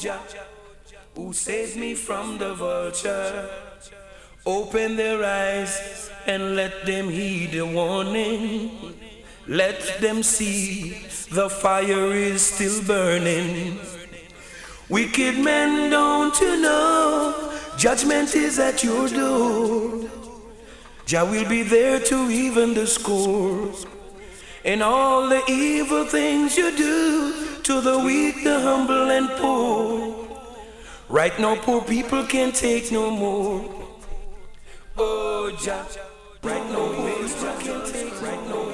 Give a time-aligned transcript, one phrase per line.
[0.00, 0.20] Jah,
[1.14, 3.48] who saved me from the vulture.
[4.44, 8.94] Open their eyes and let them heed the warning.
[9.46, 13.78] Let them see the fire is still burning.
[14.88, 17.52] Wicked men, don't you know?
[17.76, 20.08] Judgment is at your door.
[21.06, 23.72] Jah will be there to even the score.
[24.64, 27.33] And all the evil things you do
[27.64, 30.28] to the weak, the humble, and poor.
[31.08, 33.64] Right now, poor people can't take no more.
[34.98, 35.86] Oh, Jah.
[36.42, 38.64] Right now, poor people can't take right no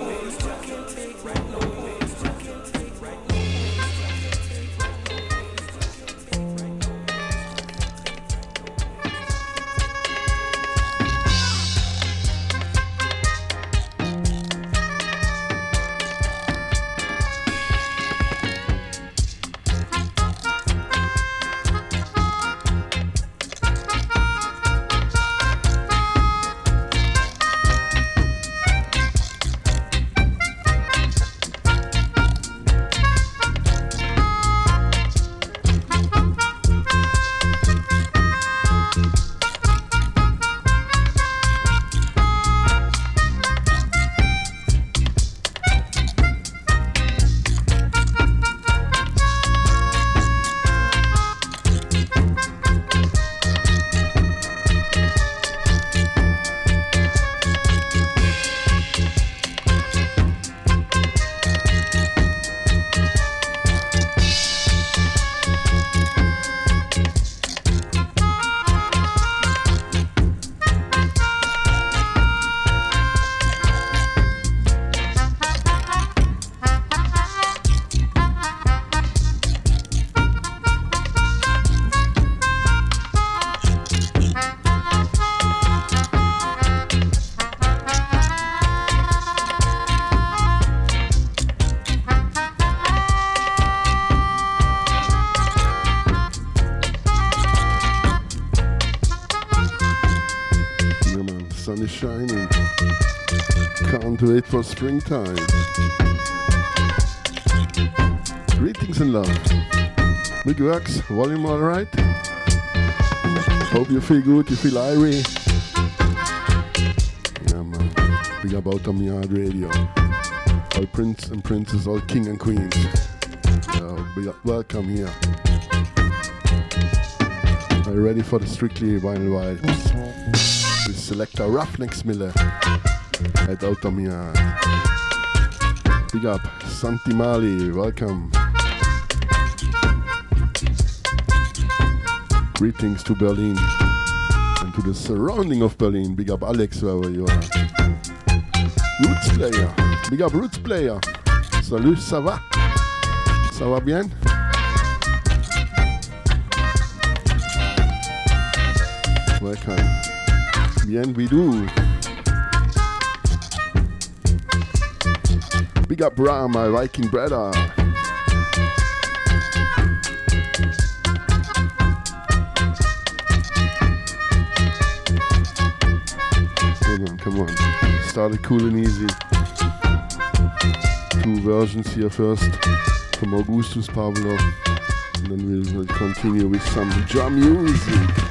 [102.02, 102.48] more.
[104.16, 105.36] to wait for springtime.
[108.58, 109.28] Greetings and love.
[110.46, 111.88] Big works, volume alright?
[113.72, 115.22] Hope you feel good, you feel irie.
[117.50, 117.90] Yeah man,
[118.42, 119.70] big about on Yard Radio.
[120.76, 122.74] All prince and princess, all king and queens.
[124.16, 125.12] Big welcome here.
[127.86, 130.59] Are you ready for the Strictly Vinyl Vibz?
[131.10, 132.30] We select a Ruffneck Smille
[133.50, 134.04] at Outta Mi.
[136.12, 138.30] Big up, Santi Mali, welcome.
[142.54, 146.14] Greetings to Berlin and to the surrounding of Berlin.
[146.14, 147.40] Big up Alex, wherever you are.
[149.02, 149.74] Roots player,
[150.10, 151.00] big up Roots player.
[151.64, 152.40] Salut, ça va?
[153.52, 154.08] Ça va bien?
[160.90, 161.68] Bien, we do.
[165.86, 167.52] Big up Ram, my Viking brother.
[176.80, 177.48] Come on, come on.
[178.08, 179.06] Started cool and easy.
[181.22, 182.52] Two versions here first
[183.14, 184.36] from Augustus Pablo.
[185.18, 188.29] And then we'll continue with some drum music.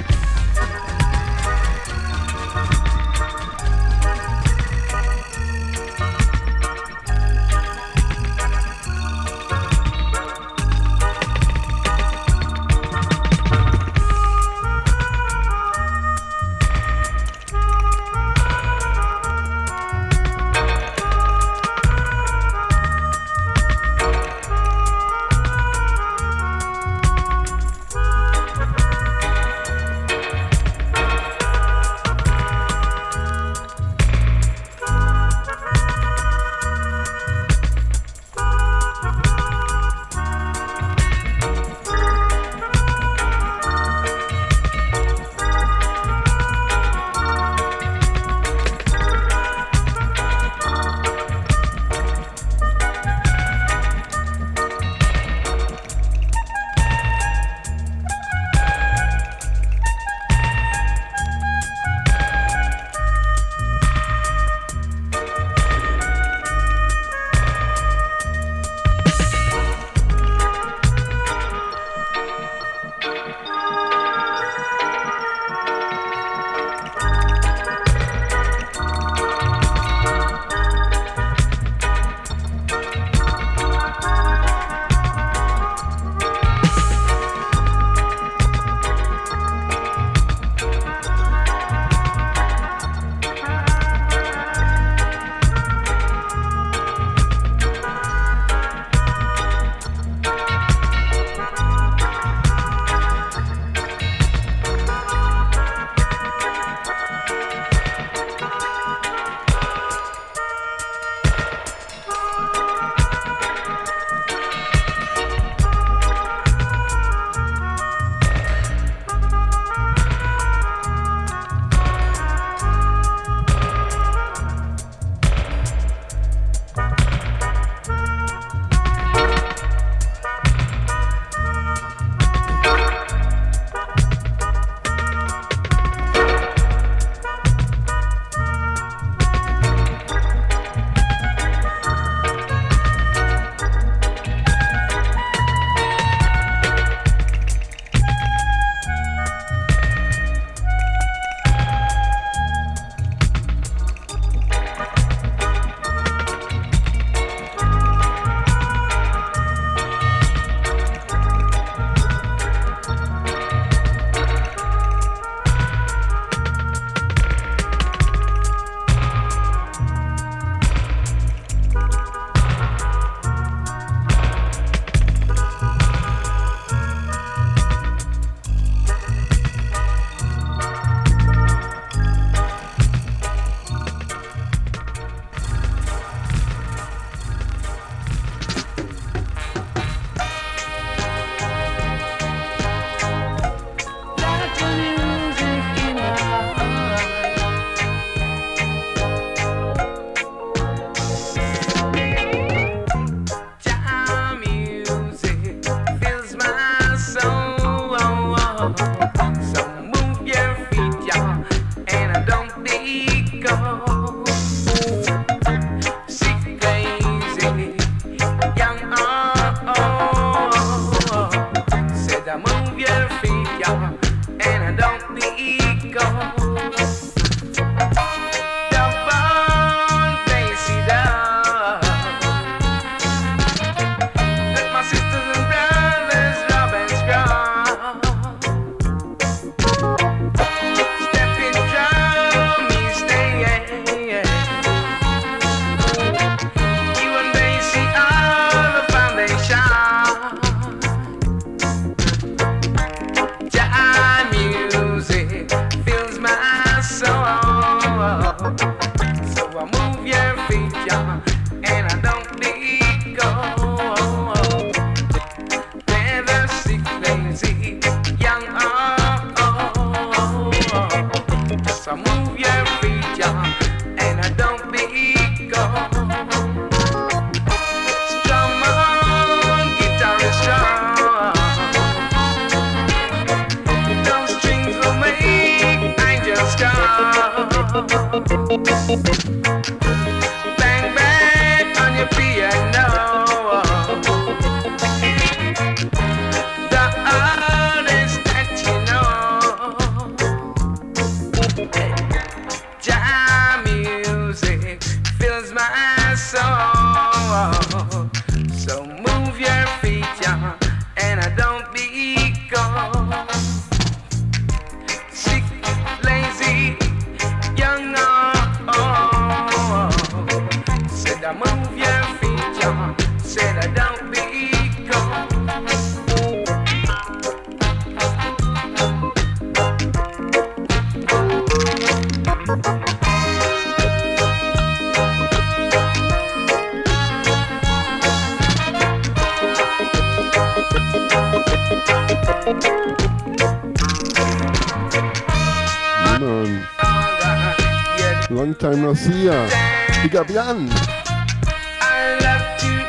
[350.30, 350.70] Fabian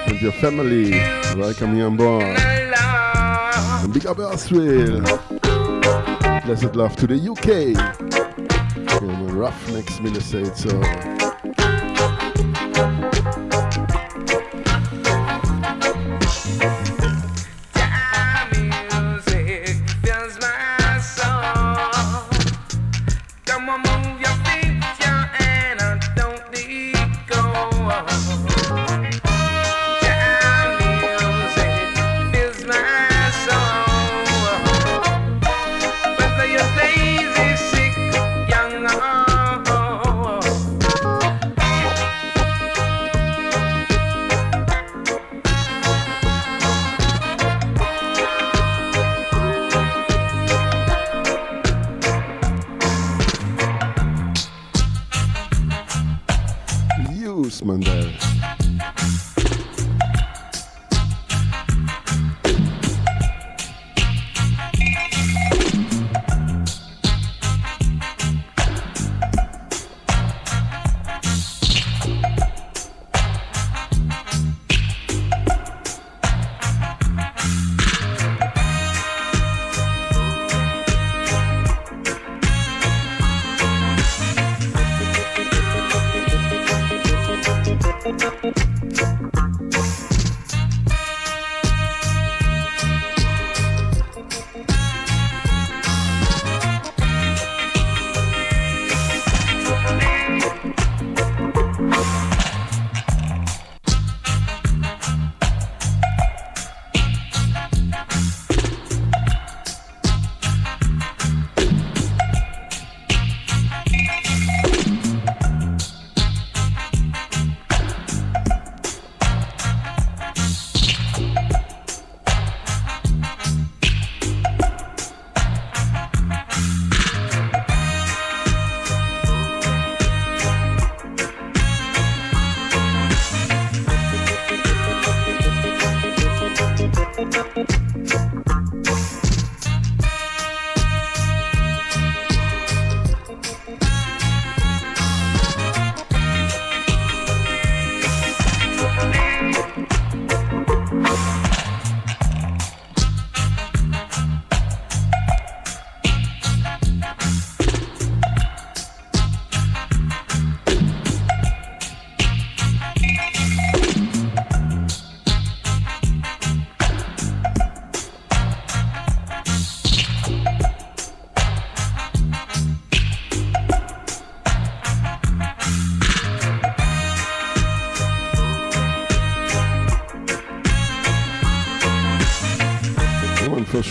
[0.09, 0.91] and your family.
[1.41, 2.23] Welcome here on board.
[2.23, 5.01] And big up Australia.
[6.45, 7.47] Blessed love to the UK.
[9.03, 10.57] Yeah, rough next Minnesota.
[10.57, 11.10] So.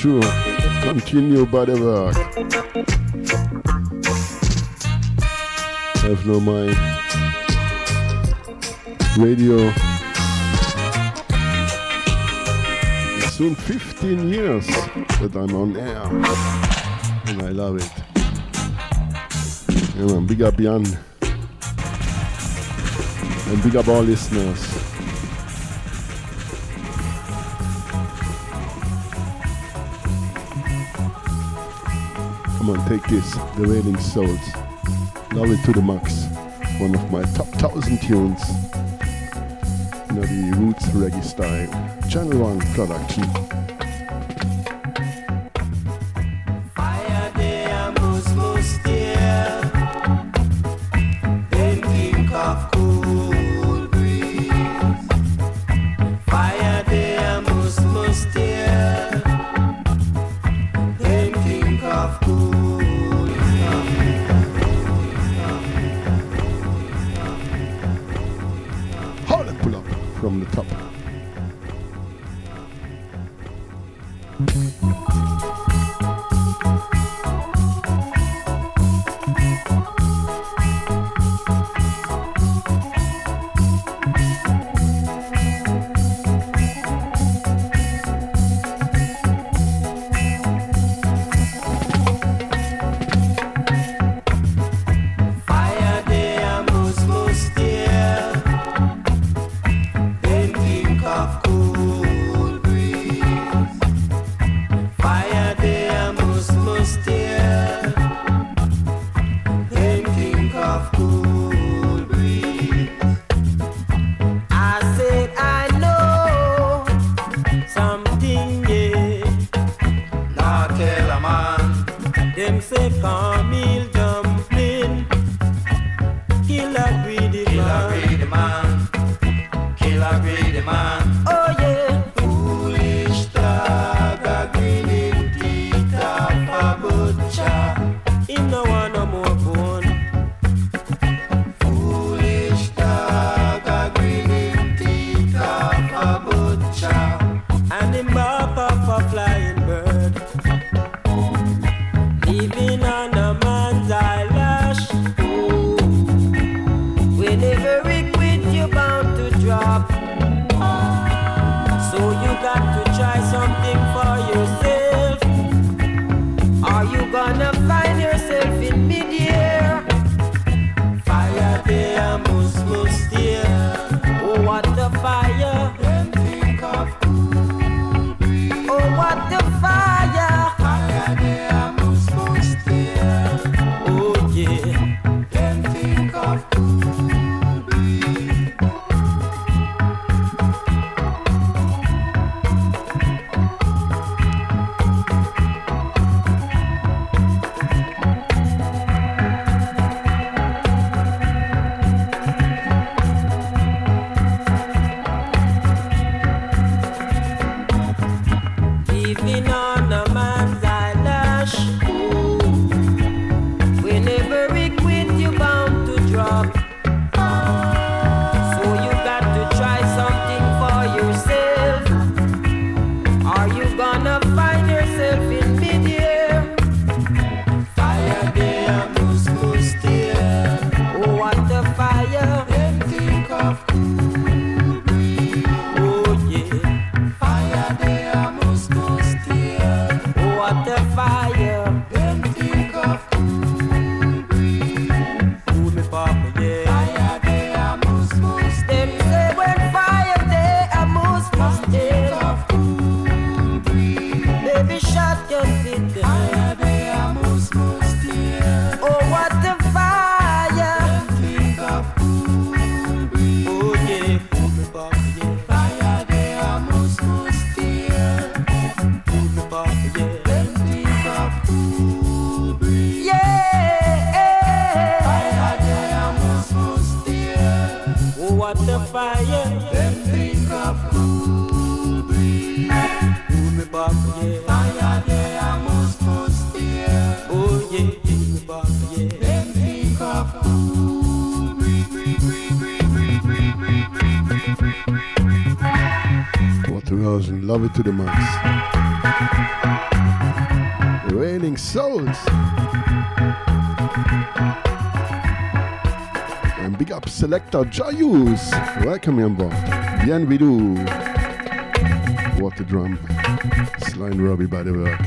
[0.10, 0.22] Sure.
[0.82, 2.16] Continue the work.
[6.02, 6.78] Have no mind.
[9.18, 9.72] Radio.
[13.18, 16.04] It's soon 15 years that I'm on air.
[17.28, 17.92] And I love it.
[19.96, 20.86] Yeah, man, big up Jan.
[23.48, 24.79] And big up all listeners.
[32.70, 34.30] On, take this, The Wailing Souls.
[35.34, 36.26] Love it to the max.
[36.80, 38.42] One of my top thousand tunes.
[40.10, 42.10] You know, the roots reggae style.
[42.10, 43.69] Channel 1 production.
[297.84, 298.20] to the max.
[301.14, 302.18] Raining souls.
[306.60, 308.52] And big up selector Jayus.
[308.84, 309.50] Welcome yambo.
[310.28, 310.90] board.
[312.42, 313.00] Water drum.
[313.88, 314.98] Slime Robbie by the way.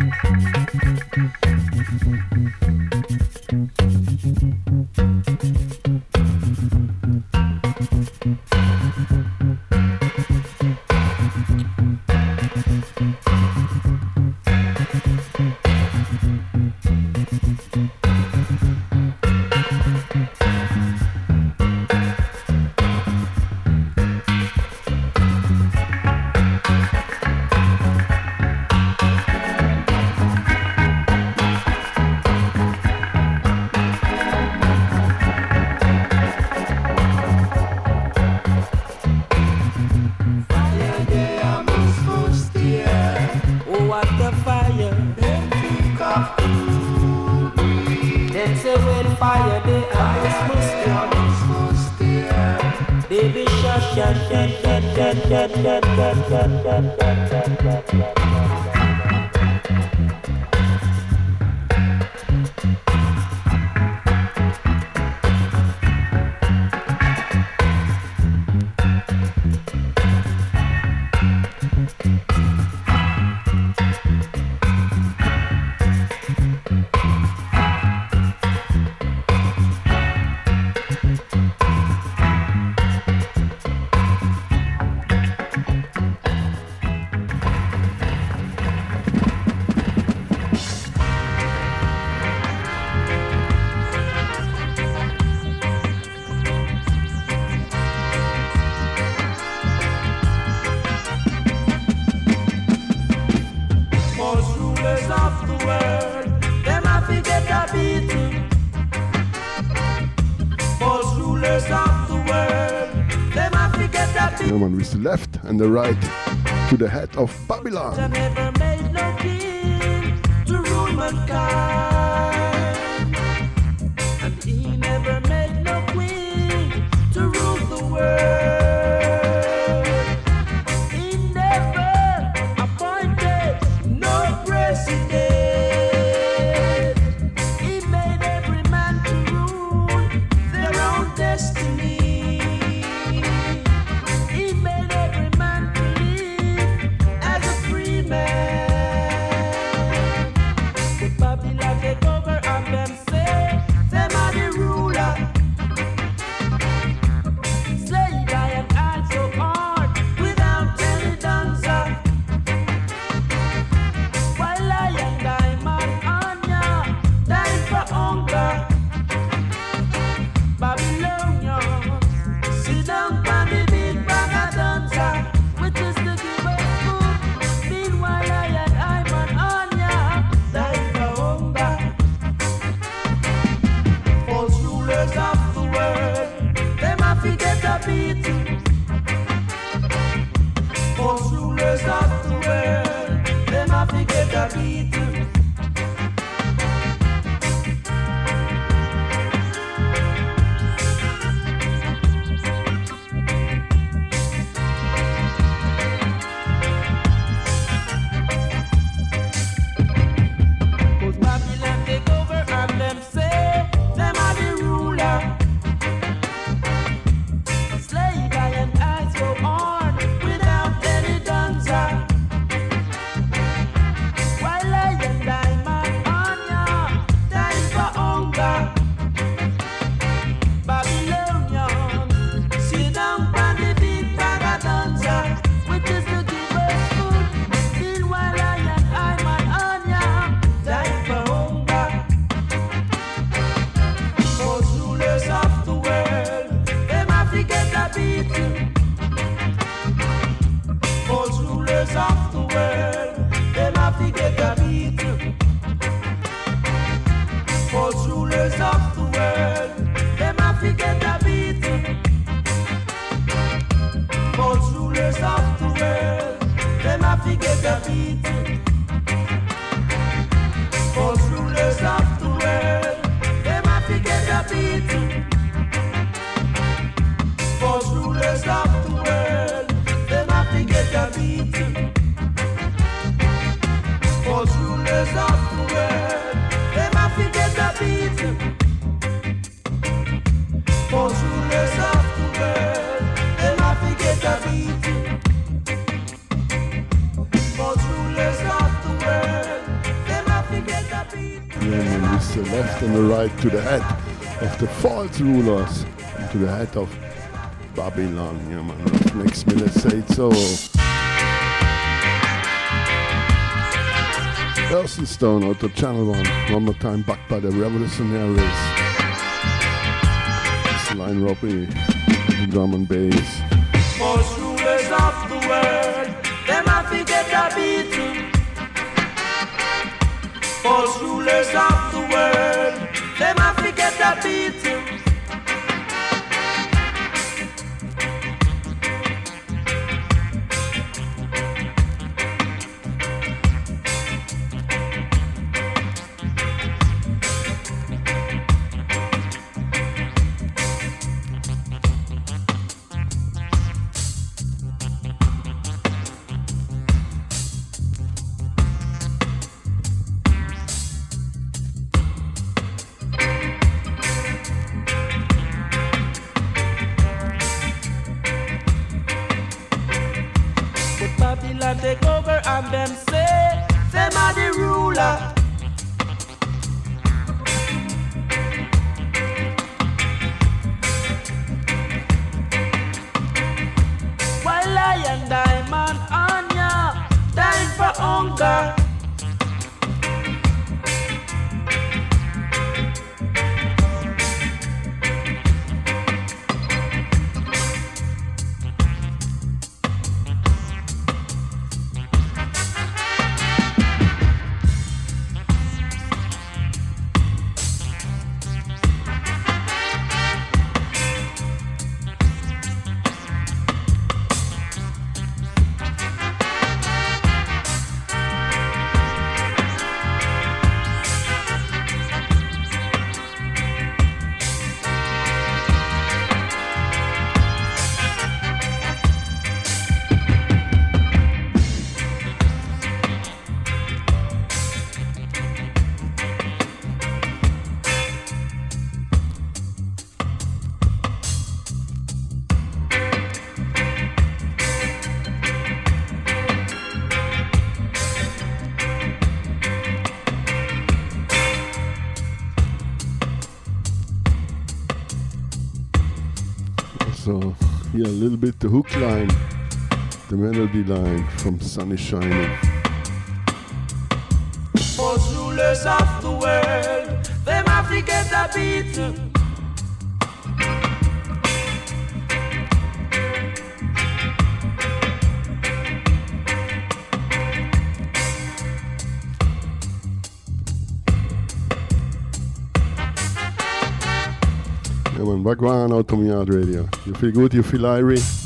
[115.53, 116.01] And the right
[116.71, 117.93] to the head of Babylon.
[303.29, 303.83] To the head
[304.43, 305.85] of the false rulers
[306.19, 306.93] and to the head of
[307.77, 308.39] Babylon.
[308.51, 310.31] Yeah, man, makes me let's say it so.
[314.75, 318.39] Elson Stone out of Channel 1, one more time back by the Revolutionaries.
[320.87, 321.69] Sly Robbie,
[322.49, 323.42] drum and bass.
[458.23, 459.29] Little bit the hook line,
[460.29, 462.57] the melody line from Sun is Shining.
[464.95, 469.32] For rulers of the world, them have to get a beat.
[485.61, 486.88] On Outta Mi Yard radio.
[487.05, 487.53] You feel good?
[487.53, 488.42] You feel irie?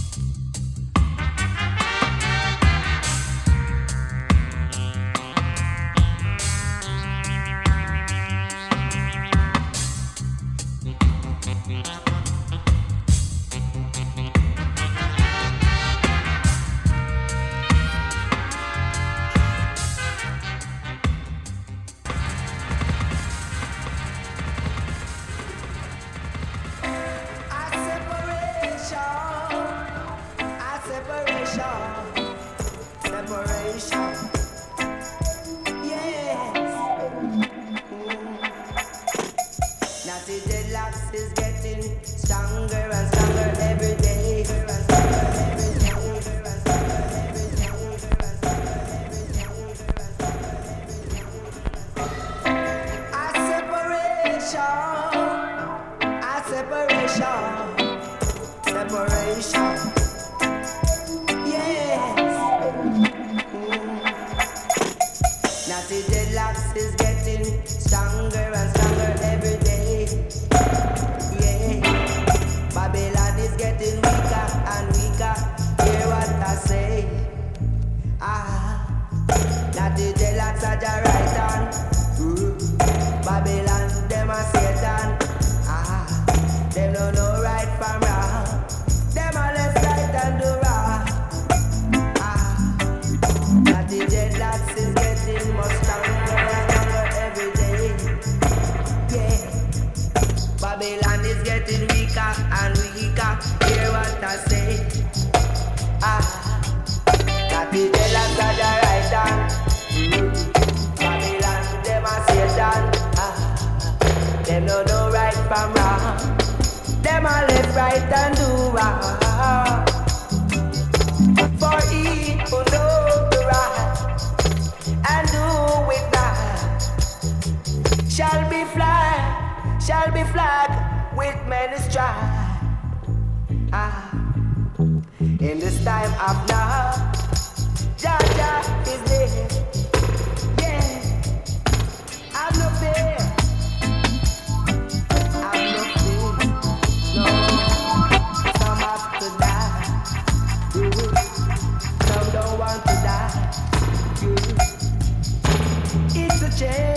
[156.56, 156.95] change.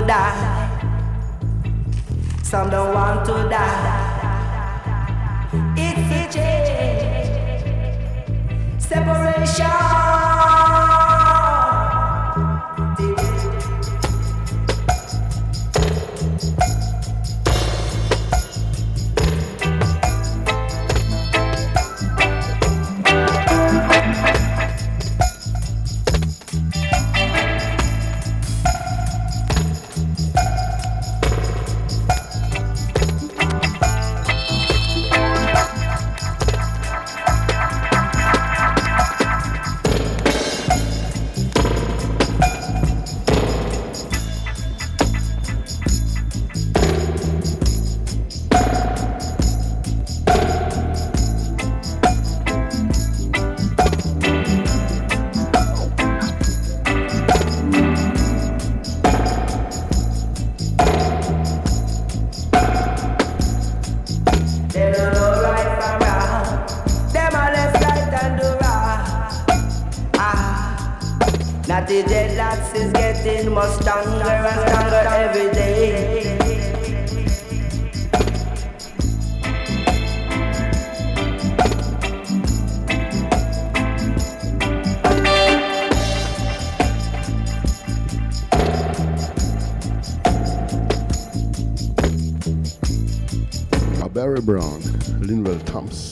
[0.00, 0.39] rodar.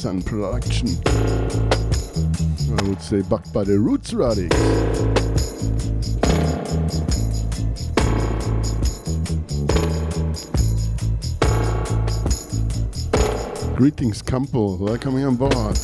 [0.08, 0.88] Thompson production.
[2.78, 4.56] I would say backed by the Roots Radics.
[13.76, 14.76] Greetings, Campo.
[14.76, 15.78] Welcome on board.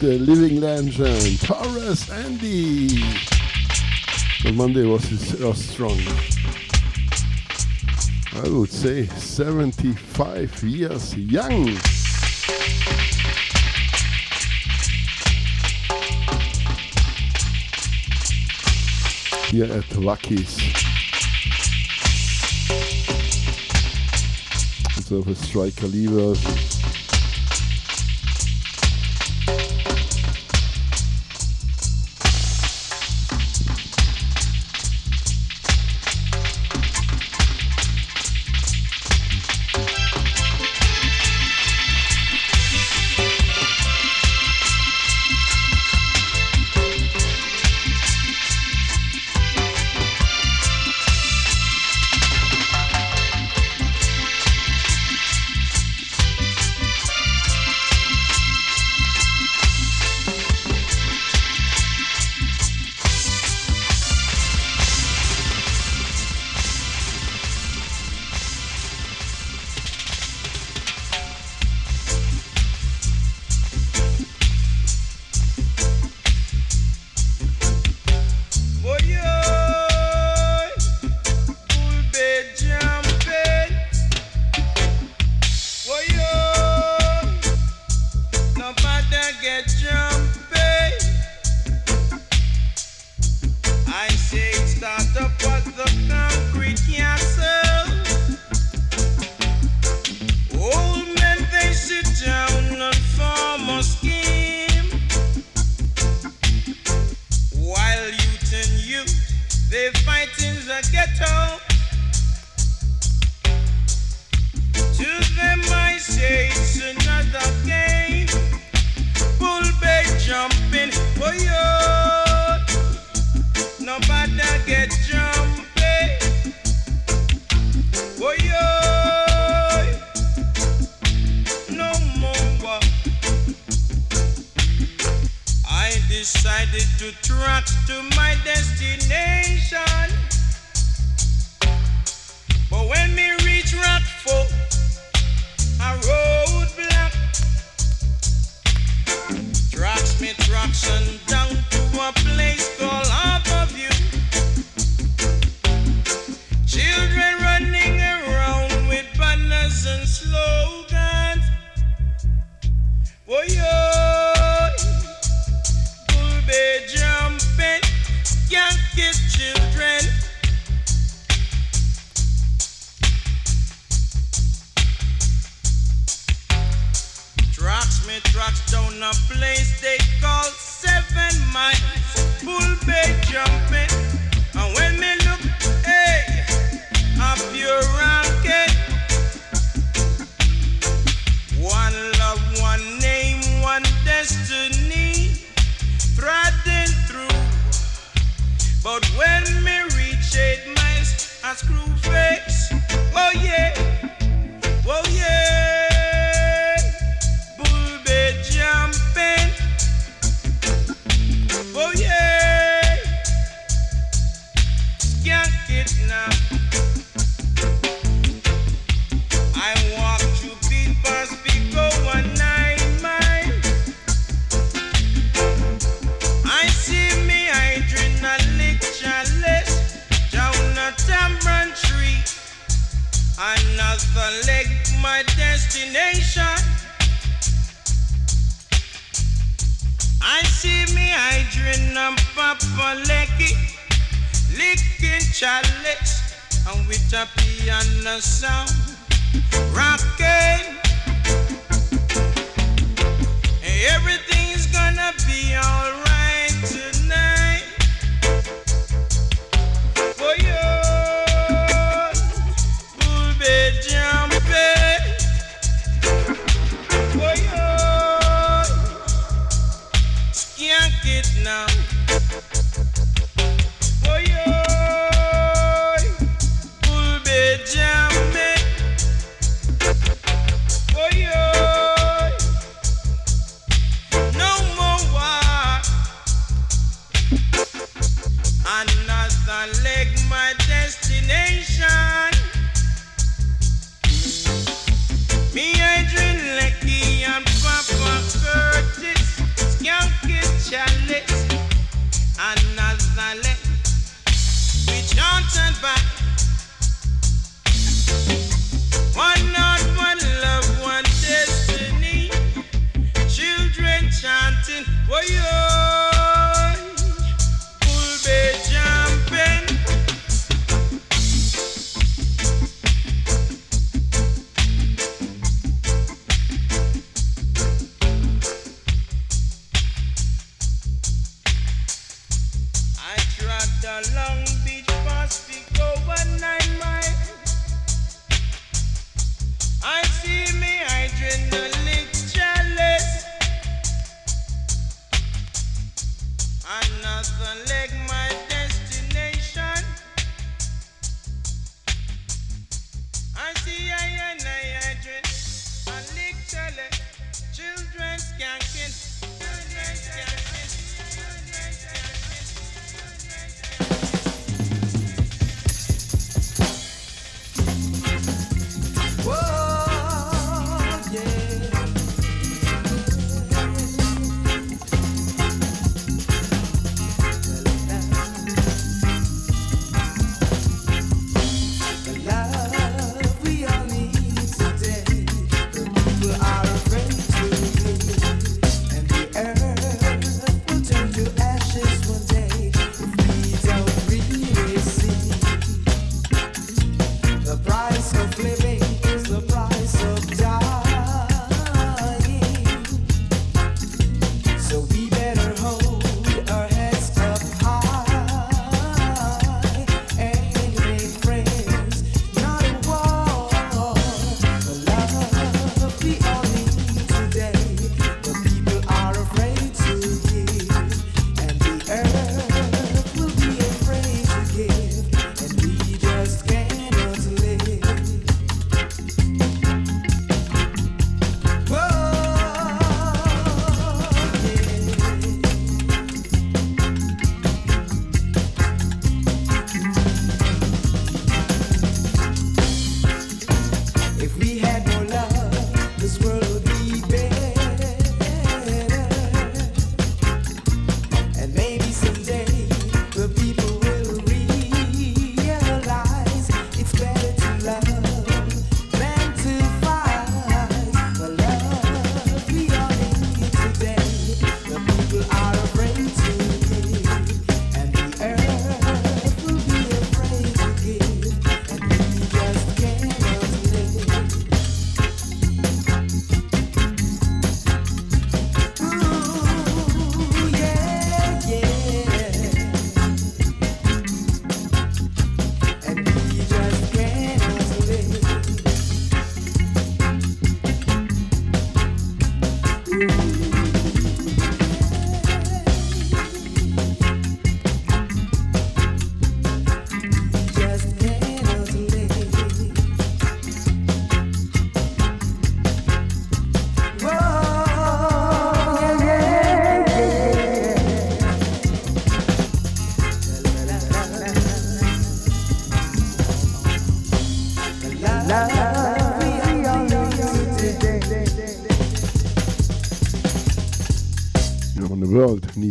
[0.00, 3.02] The living legend, Horace Andy.
[4.42, 6.00] But Monday was, was strong.
[8.32, 11.66] I would say 75 years young.
[19.50, 20.56] Here at Wackies.
[24.96, 26.69] It's of a striker lever.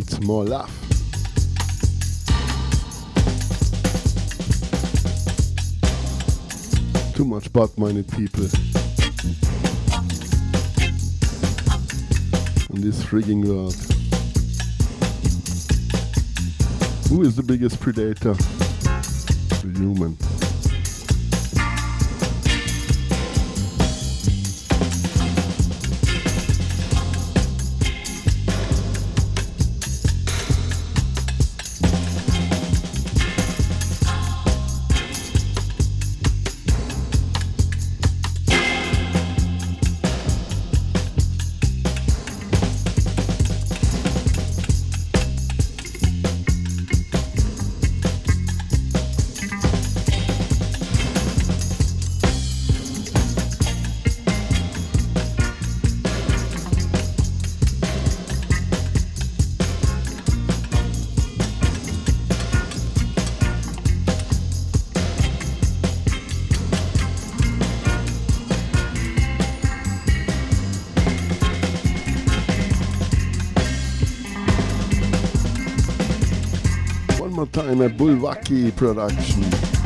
[0.09, 0.71] Needs more love.
[7.15, 8.45] Too much bad-minded people.
[12.69, 13.75] In this frigging world.
[17.09, 18.35] Who is the biggest predator?
[77.81, 79.78] At Bullwackie Production.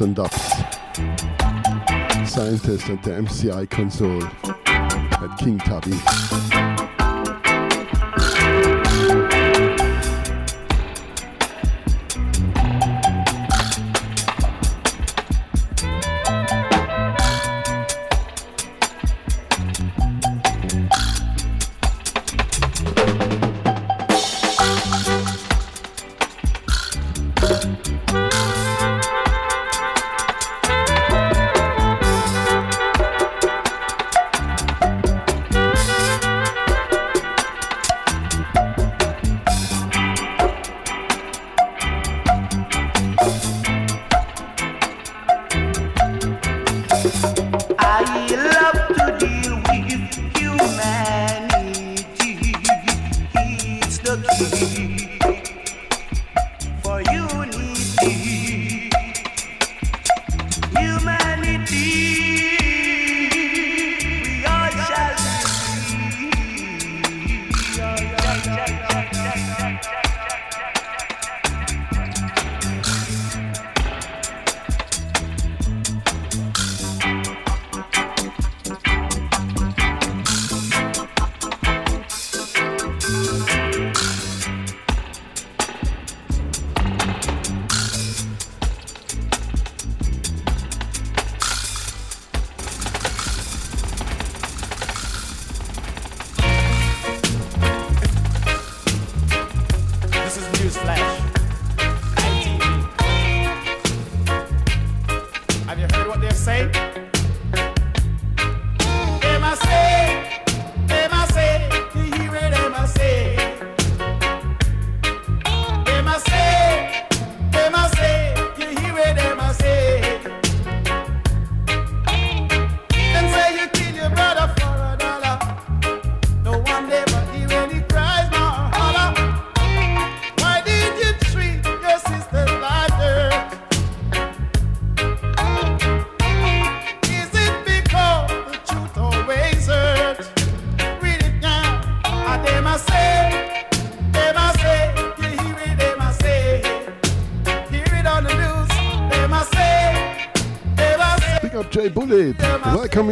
[0.00, 0.40] And Ducks.
[2.30, 4.22] Scientist at the MCI console
[4.66, 6.69] at King Tubby.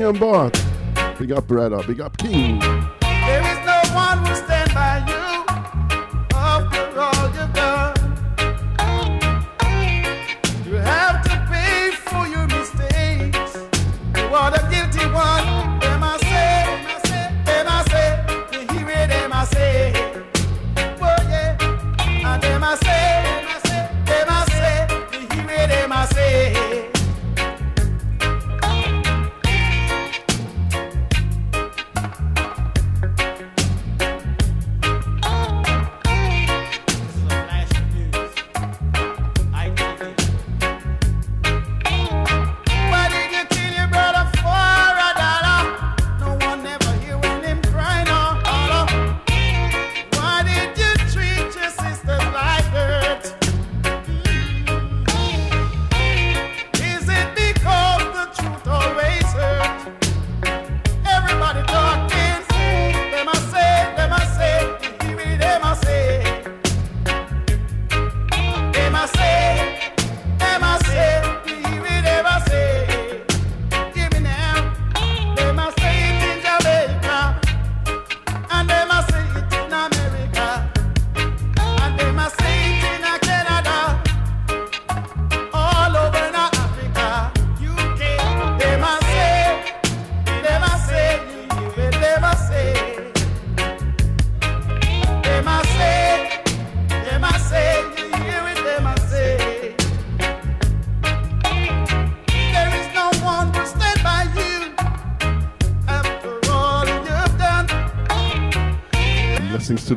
[0.09, 1.19] Graham Barth.
[1.19, 1.83] Big up, brother.
[1.87, 2.78] Big up, King.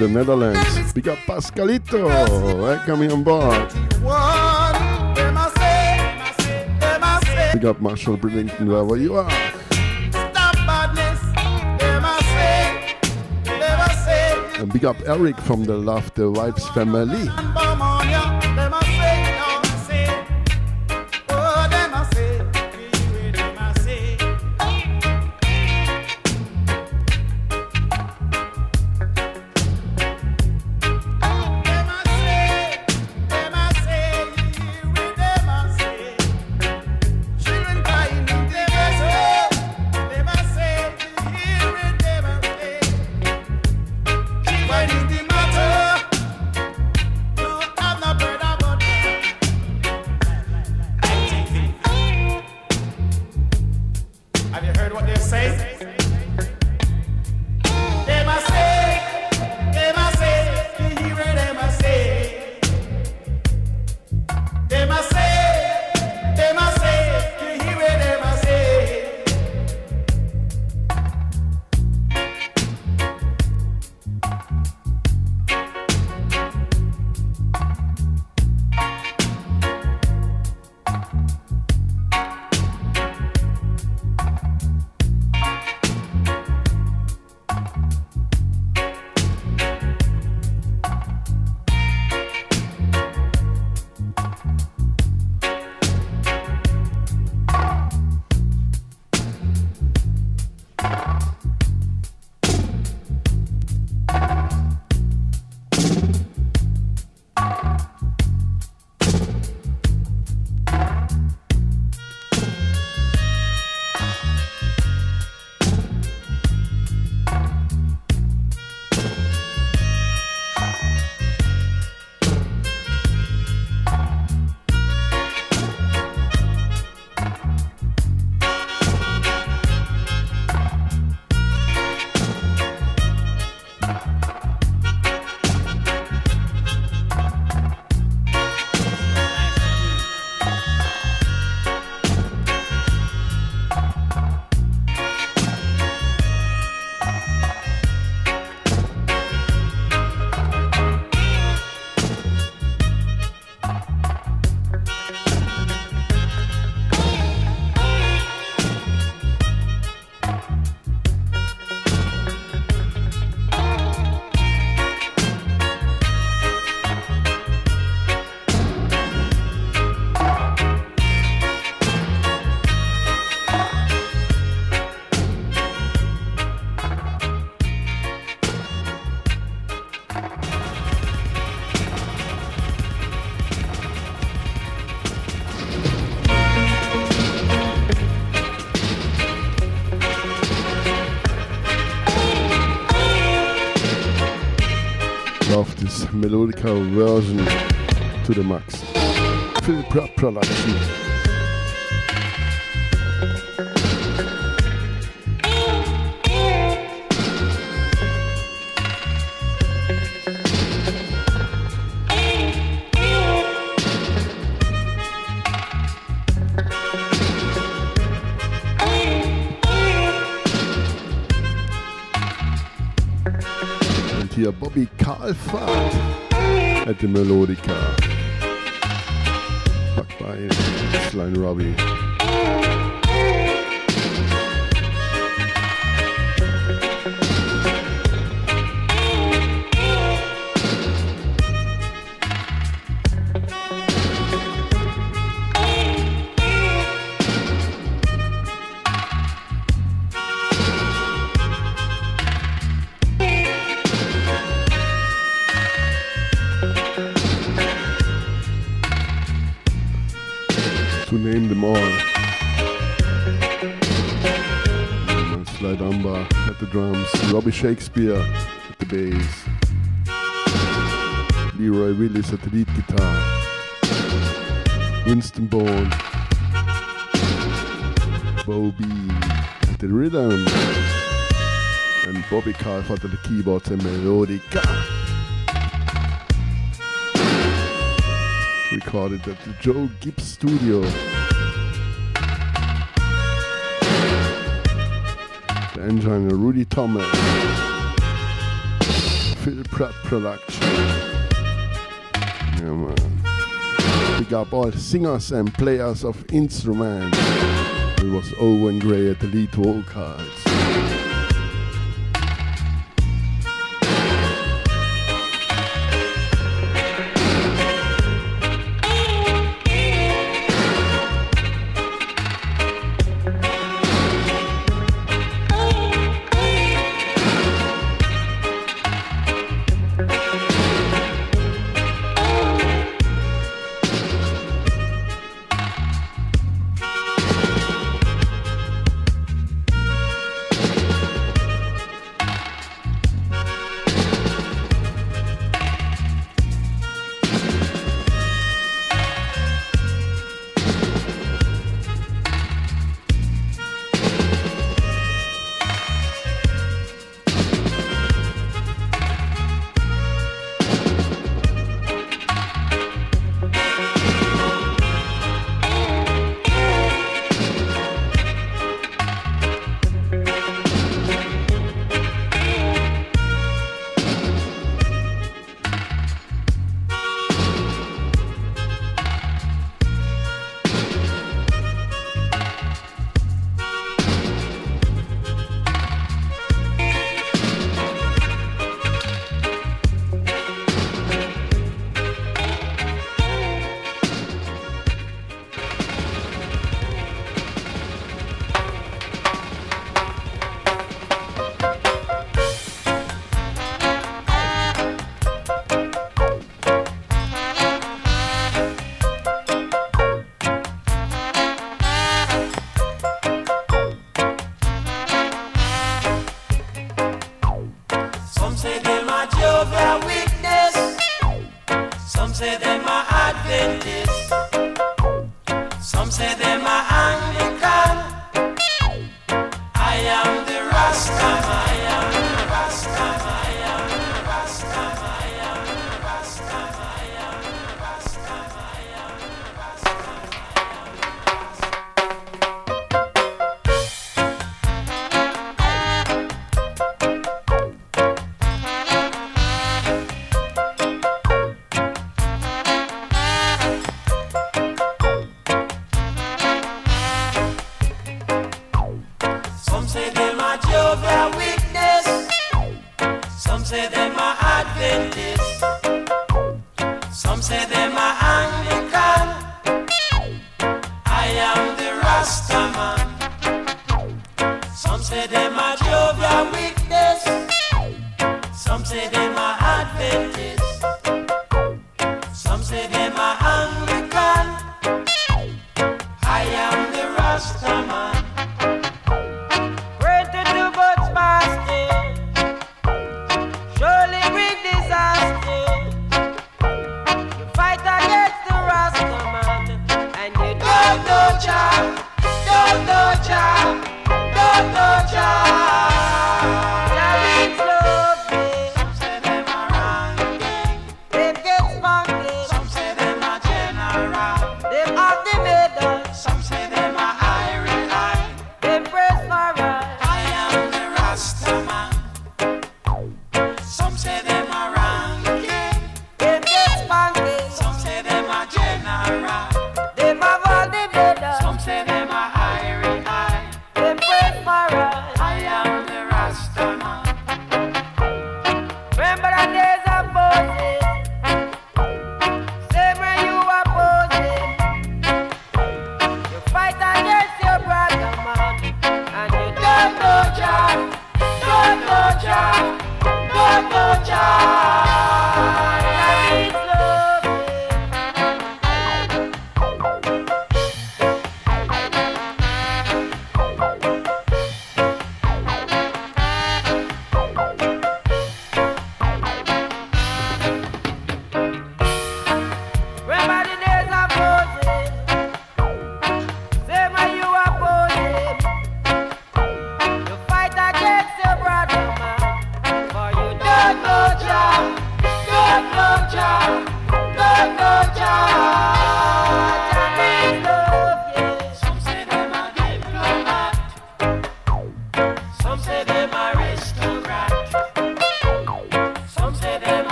[0.00, 0.94] the Netherlands.
[0.94, 3.68] Big up Pascalito, eh, welcome on board.
[7.52, 9.30] Big up Marshall Bridlington, wherever you are.
[14.58, 18.39] And big up Eric from the Love the Vibes family.
[196.20, 197.38] Melodical version
[198.24, 198.82] to the max.
[199.64, 199.82] Phil
[200.16, 200.99] production.
[226.90, 228.09] At Melodica.
[267.50, 269.44] Robbie Shakespeare at the bass,
[271.58, 273.12] Leroy Willis at the lead guitar,
[275.04, 275.90] Winston Bowen,
[278.46, 279.10] Bobby
[279.68, 280.46] at the rhythm,
[282.06, 284.62] and Bobby Kalphat at the keyboards and melodica.
[288.70, 291.09] Recorded at the Joe Gibbs studio.
[295.90, 297.04] Engine Rudy Thomas.
[299.42, 300.62] Phil Pratt production.
[302.58, 302.94] Yeah, man.
[304.18, 307.18] Big up all singers and players of instruments.
[307.98, 310.39] It was Owen Gray at the lead vocals.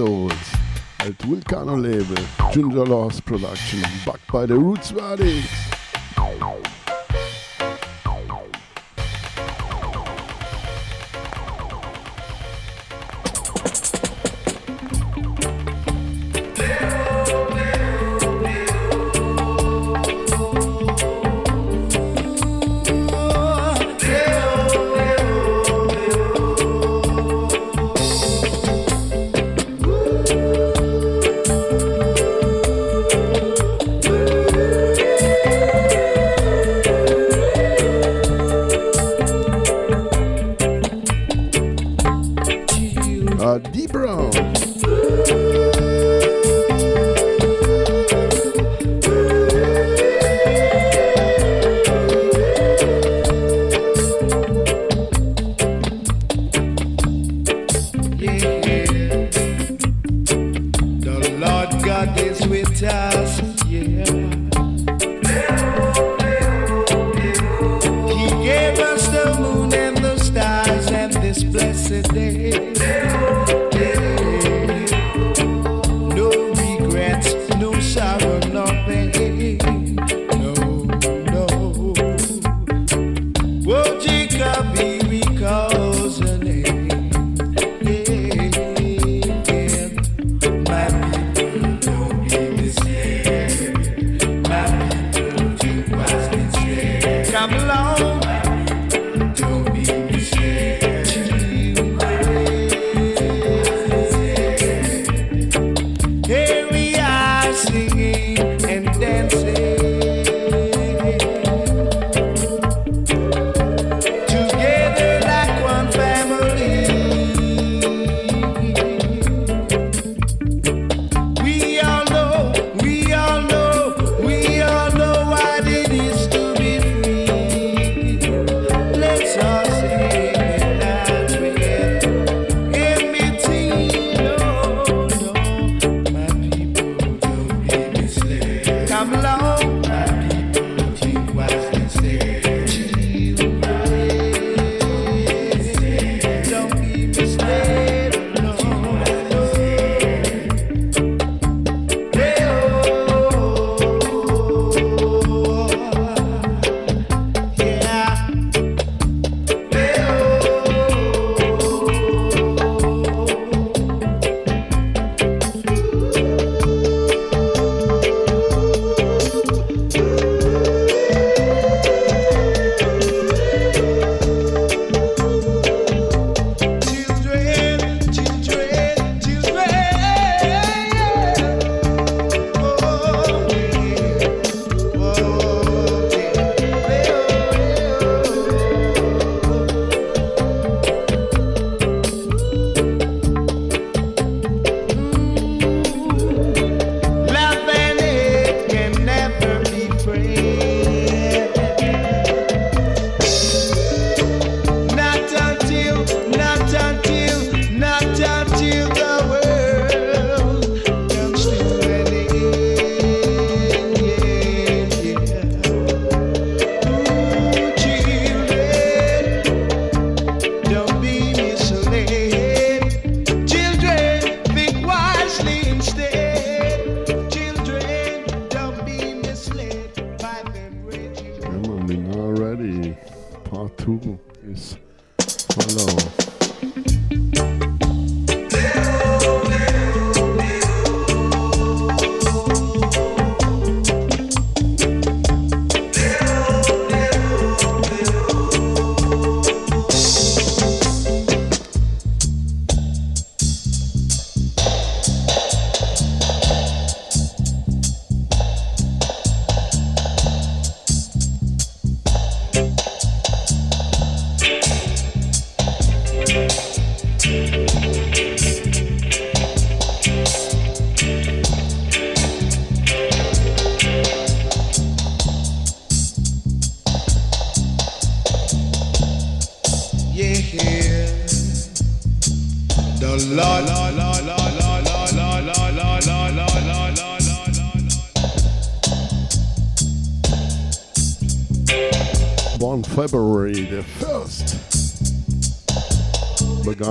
[0.00, 2.22] Het Volcano label,
[2.52, 5.69] Junjo Lawes production, backed by the Roots Radics.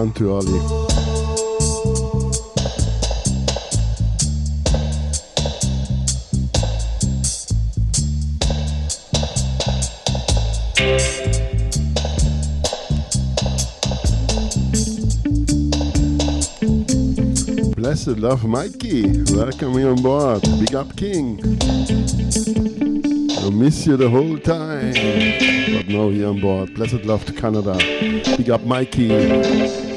[0.08, 0.60] Too early.
[17.76, 20.42] Blessed love Mikey, welcome you on board.
[20.60, 21.40] Big up King.
[23.38, 24.94] I miss you the whole time.
[25.74, 26.74] But now here on board.
[26.76, 27.76] Blessed love to Canada.
[28.38, 29.89] Big up Mikey.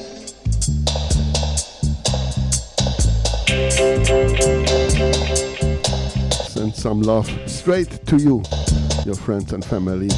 [6.93, 8.43] Some love straight to you,
[9.07, 10.11] your friends and family.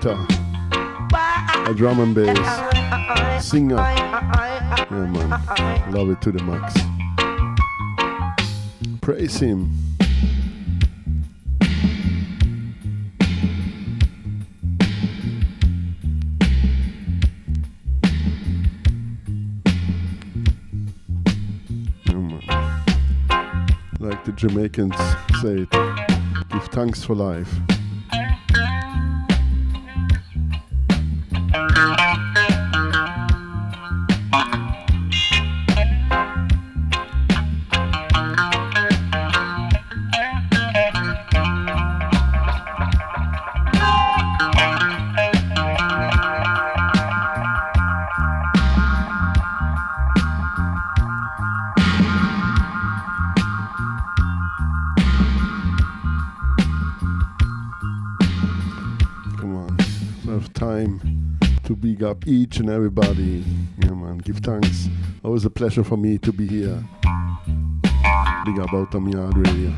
[0.00, 0.26] Guitar,
[1.66, 3.76] a drum and bass, singer.
[3.76, 6.74] Yeah, man, love it to the max.
[9.00, 9.74] Praise him.
[24.00, 24.96] like the Jamaicans
[25.42, 25.70] say it,
[26.50, 27.77] give thanks for life.
[62.08, 63.44] Up each and everybody.
[63.82, 64.16] Yeah, man.
[64.16, 64.88] Give thanks.
[65.22, 66.82] Always a pleasure for me to be here.
[68.46, 69.74] Big up Outta Mi Yard Radio.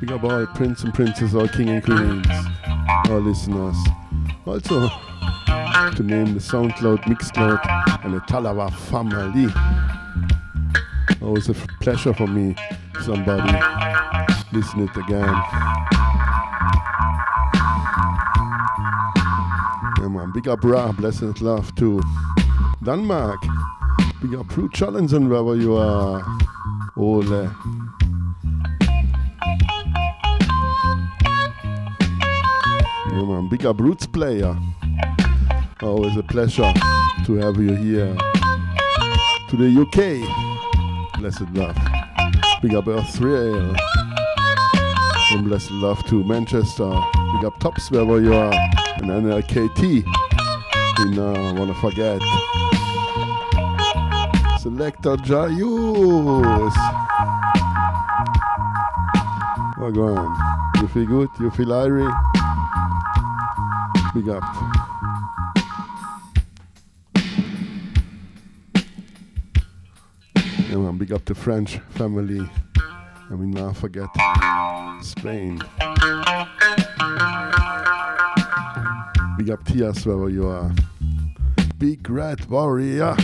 [0.00, 2.26] Big up all prince and princess, all king and queens,
[3.10, 3.76] all listeners.
[4.46, 4.88] Also,
[5.94, 7.60] to name the SoundCloud, Mixcloud,
[8.06, 9.52] and the Talawa family.
[11.20, 12.56] Always a pleasure for me,
[13.02, 13.58] somebody
[14.52, 15.67] listen it again.
[20.38, 22.00] Big up Ra, blessed love to
[22.84, 23.40] Denmark.
[24.22, 26.24] Big up Challenge and wherever you are.
[26.96, 27.50] Ole.
[33.10, 33.48] Yeah, man.
[33.50, 34.56] Big up Roots Player.
[35.82, 36.72] Always a pleasure
[37.26, 38.16] to have you here.
[39.48, 41.18] To the UK.
[41.18, 41.76] Blessed love.
[42.62, 43.76] Big up Earthrail.
[45.32, 46.90] And blessed love to Manchester.
[47.34, 48.54] Big up Tops wherever you are.
[48.98, 50.27] And NLKT
[51.00, 52.20] I wanna forget.
[54.58, 56.74] Selector Jayus.
[59.78, 60.36] What going on?
[60.80, 61.28] You feel good?
[61.38, 62.12] You feel irie?
[64.12, 64.42] Big up.
[70.68, 72.50] Yeah, man, big up the French family.
[73.30, 74.08] And we now forget
[75.02, 75.58] Spain.
[79.38, 80.72] Big up Tias wherever you are.
[81.78, 83.16] Big Red Warrior.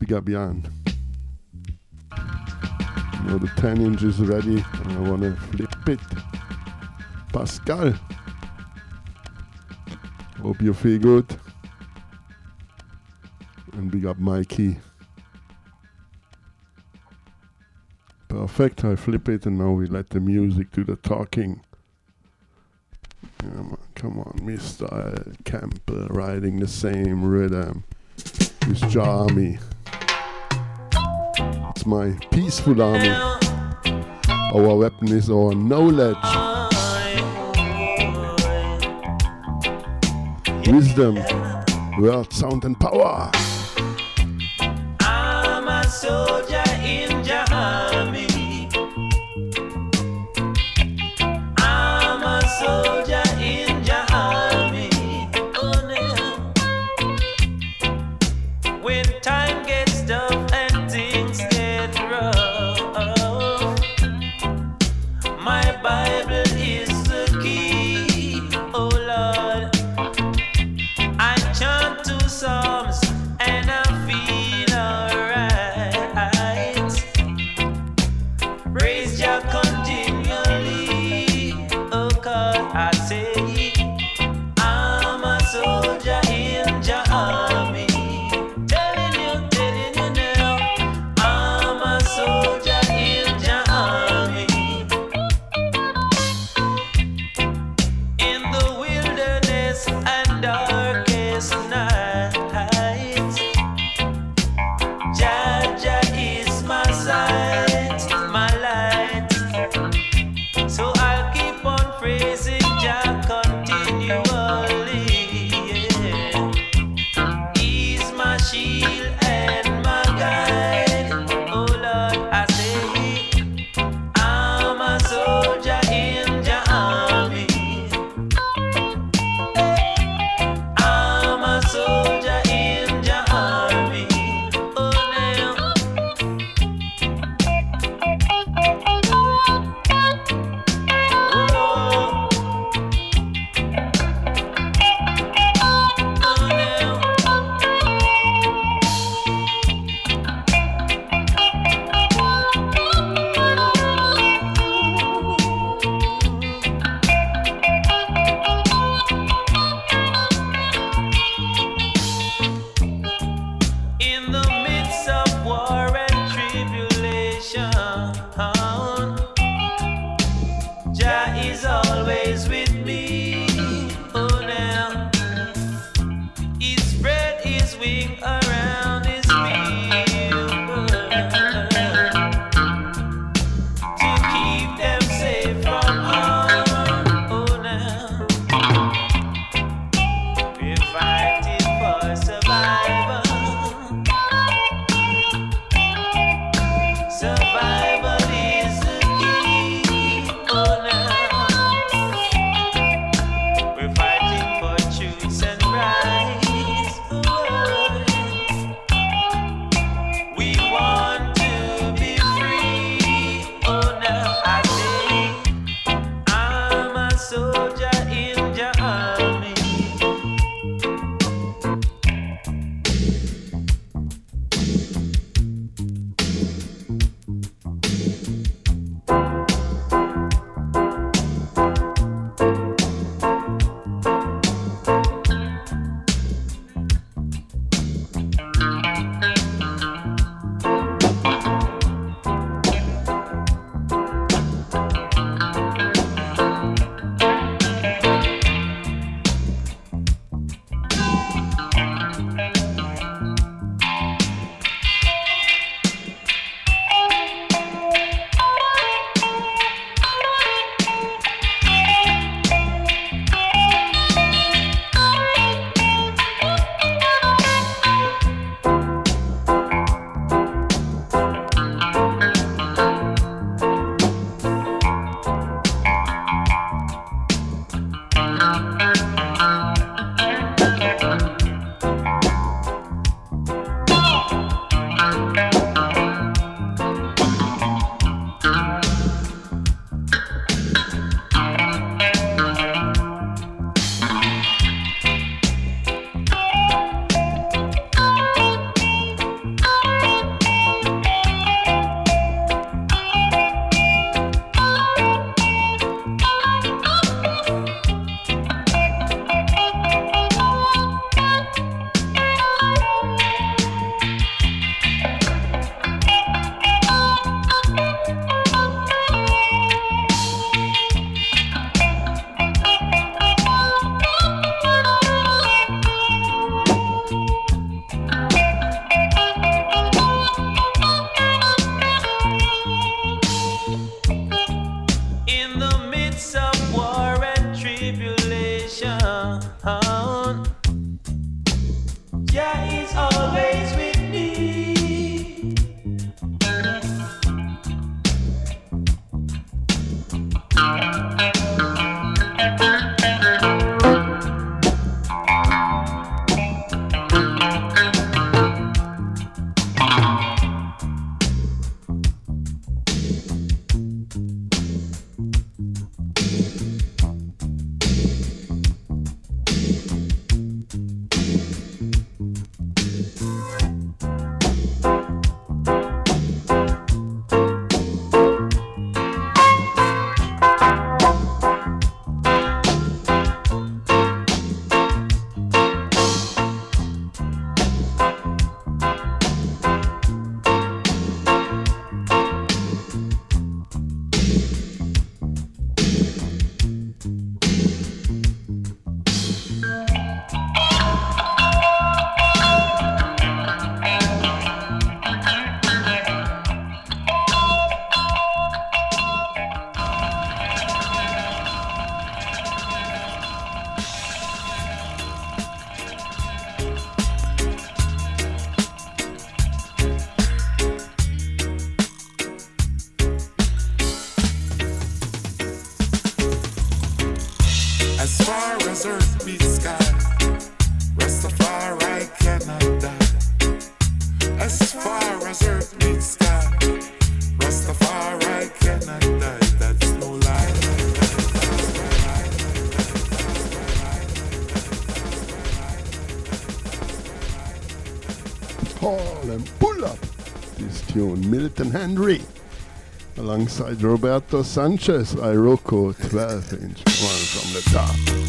[0.00, 0.68] Big up Jan.
[2.10, 6.00] Now the 10 inch is ready and I wanna flip it.
[7.32, 7.94] Pascal.
[10.42, 11.36] Hope you feel good.
[13.74, 14.78] And big up Mikey.
[18.26, 21.62] Perfect, I flip it and now we let the music do the talking.
[24.06, 25.34] Come on, Mr.
[25.44, 27.82] Campbell uh, riding the same rhythm.
[28.68, 29.58] This army.
[31.70, 33.08] It's my peaceful army.
[33.08, 36.16] Our weapon is our knowledge.
[40.68, 41.16] Wisdom,
[42.00, 43.32] word, sound, and power.
[451.26, 452.22] Henry
[453.16, 458.25] alongside Roberto Sanchez, Iroko 12 inch one from the top.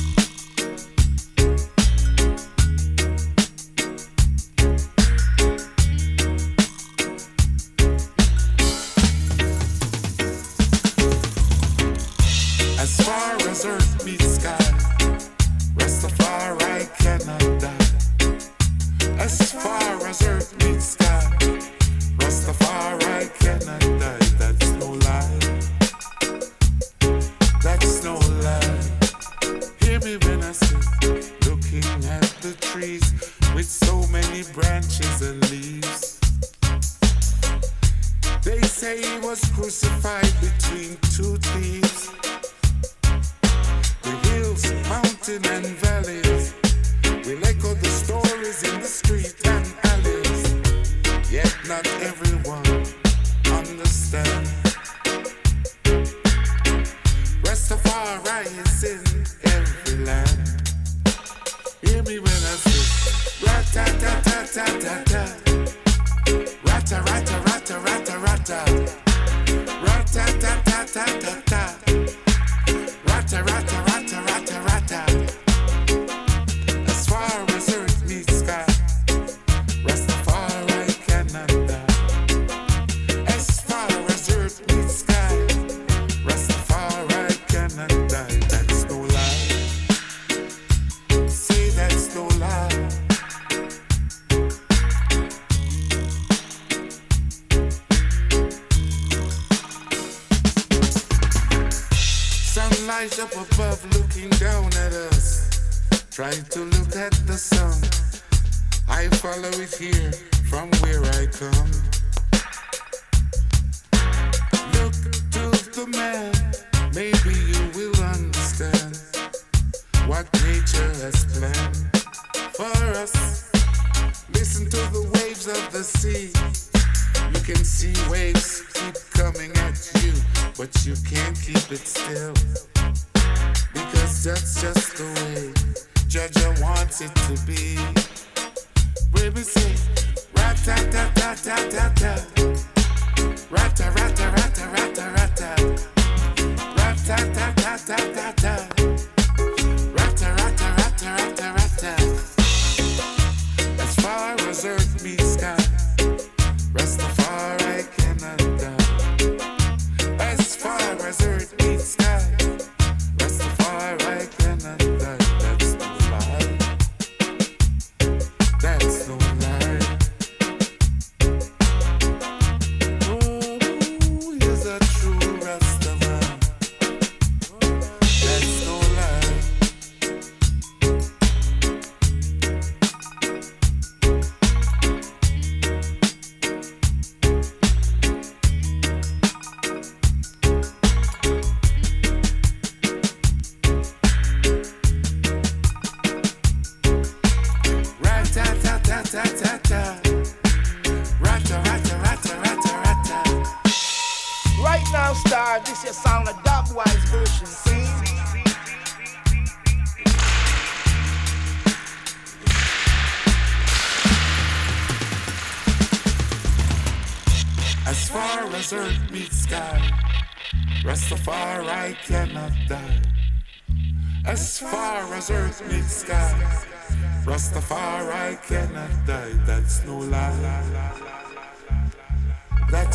[106.18, 107.77] Try to look at the sun.
[108.89, 110.11] I follow it here
[110.49, 111.69] from where I come.
[114.73, 114.98] Look
[115.38, 115.45] to
[115.77, 116.34] the man,
[116.95, 118.98] maybe you will understand
[120.10, 121.77] what nature has planned
[122.57, 123.52] for us.
[124.34, 126.34] Listen to the waves of the sea.
[127.31, 130.14] You can see waves keep coming at you,
[130.57, 132.34] but you can't keep it still.
[133.72, 135.68] Because that's just the way
[136.18, 137.77] Jaja wants it to be.
[139.14, 139.76] Baby say.
[140.34, 142.15] rata ta ta ta ta ta.
[143.52, 145.49] Rata rata rata rata rata.
[146.76, 148.76] Rata ta ta ta ta ta.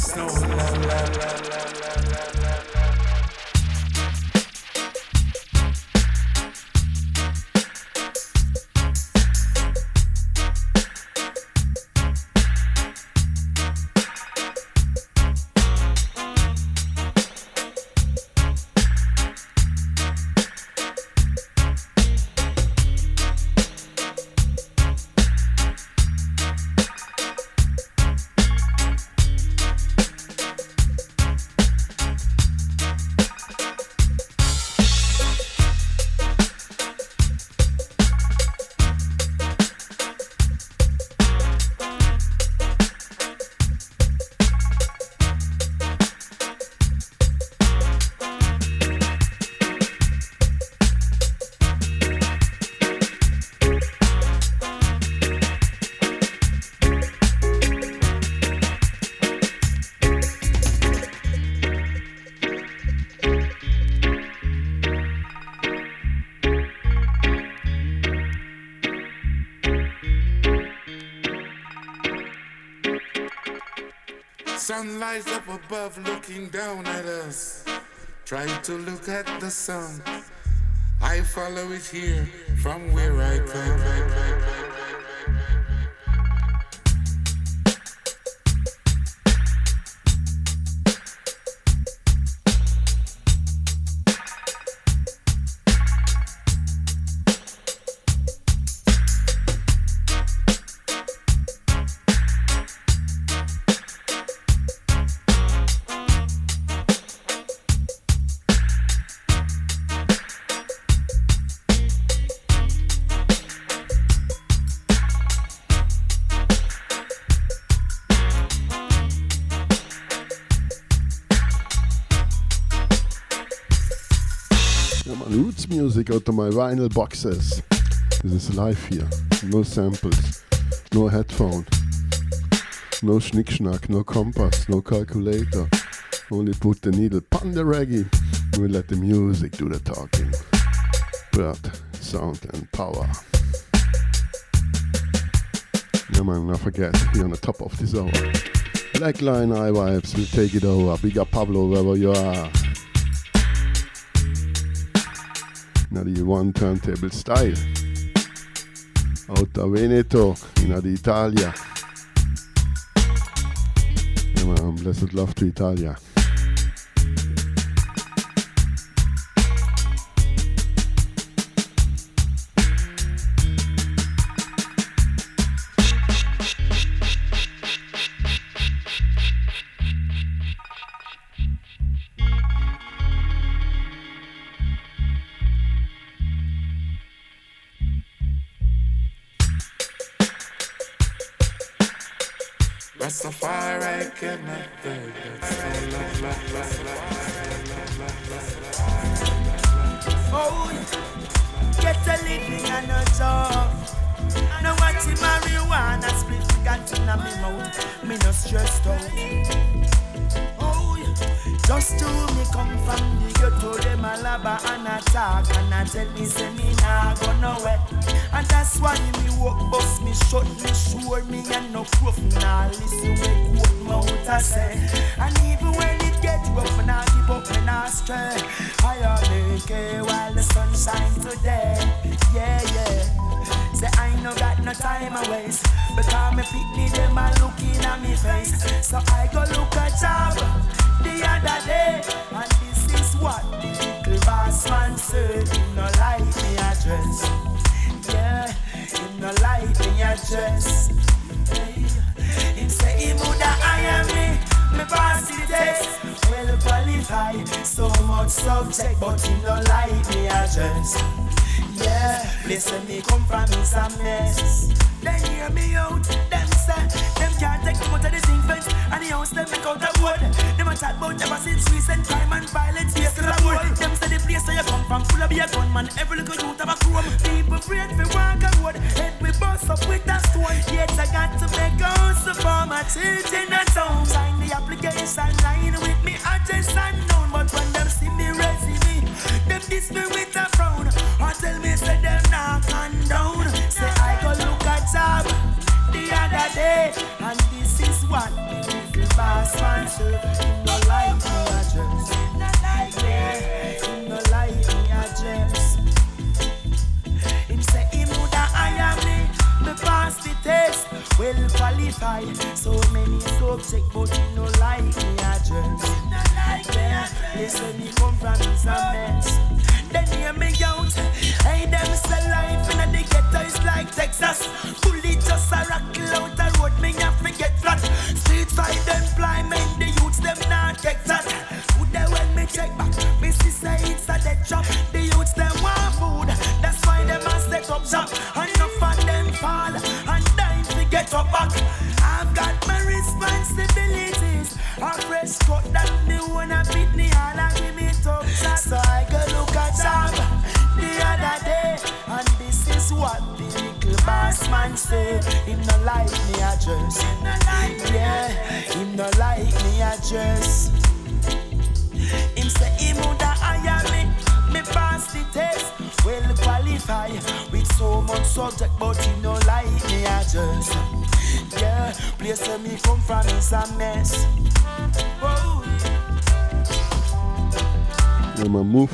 [0.03, 0.29] Sun
[75.03, 77.65] lies up above looking down at us.
[78.25, 80.01] Try to look at the sun.
[81.03, 82.25] I follow it here
[82.63, 84.62] from where I come.
[126.29, 127.63] Of my vinyl boxes.
[128.23, 129.09] This is live here.
[129.45, 130.43] No samples,
[130.93, 131.67] no headphone,
[133.03, 135.69] no schnick schnack, no compass, no calculator.
[136.31, 138.07] Only put the needle on the reggae.
[138.59, 140.33] We let the music do the talking.
[141.33, 143.09] Birth, sound and power.
[146.15, 148.11] Yeah man, not forget, here on the top of this hour.
[148.95, 151.01] Blackline Eye Vibes will take it over.
[151.03, 152.62] Big up Pablo wherever you are.
[155.93, 157.53] Now the one turntable style.
[159.29, 161.55] Out of Veneto, in the Italia.
[164.35, 165.99] Yeah, man, blessed love to Italia.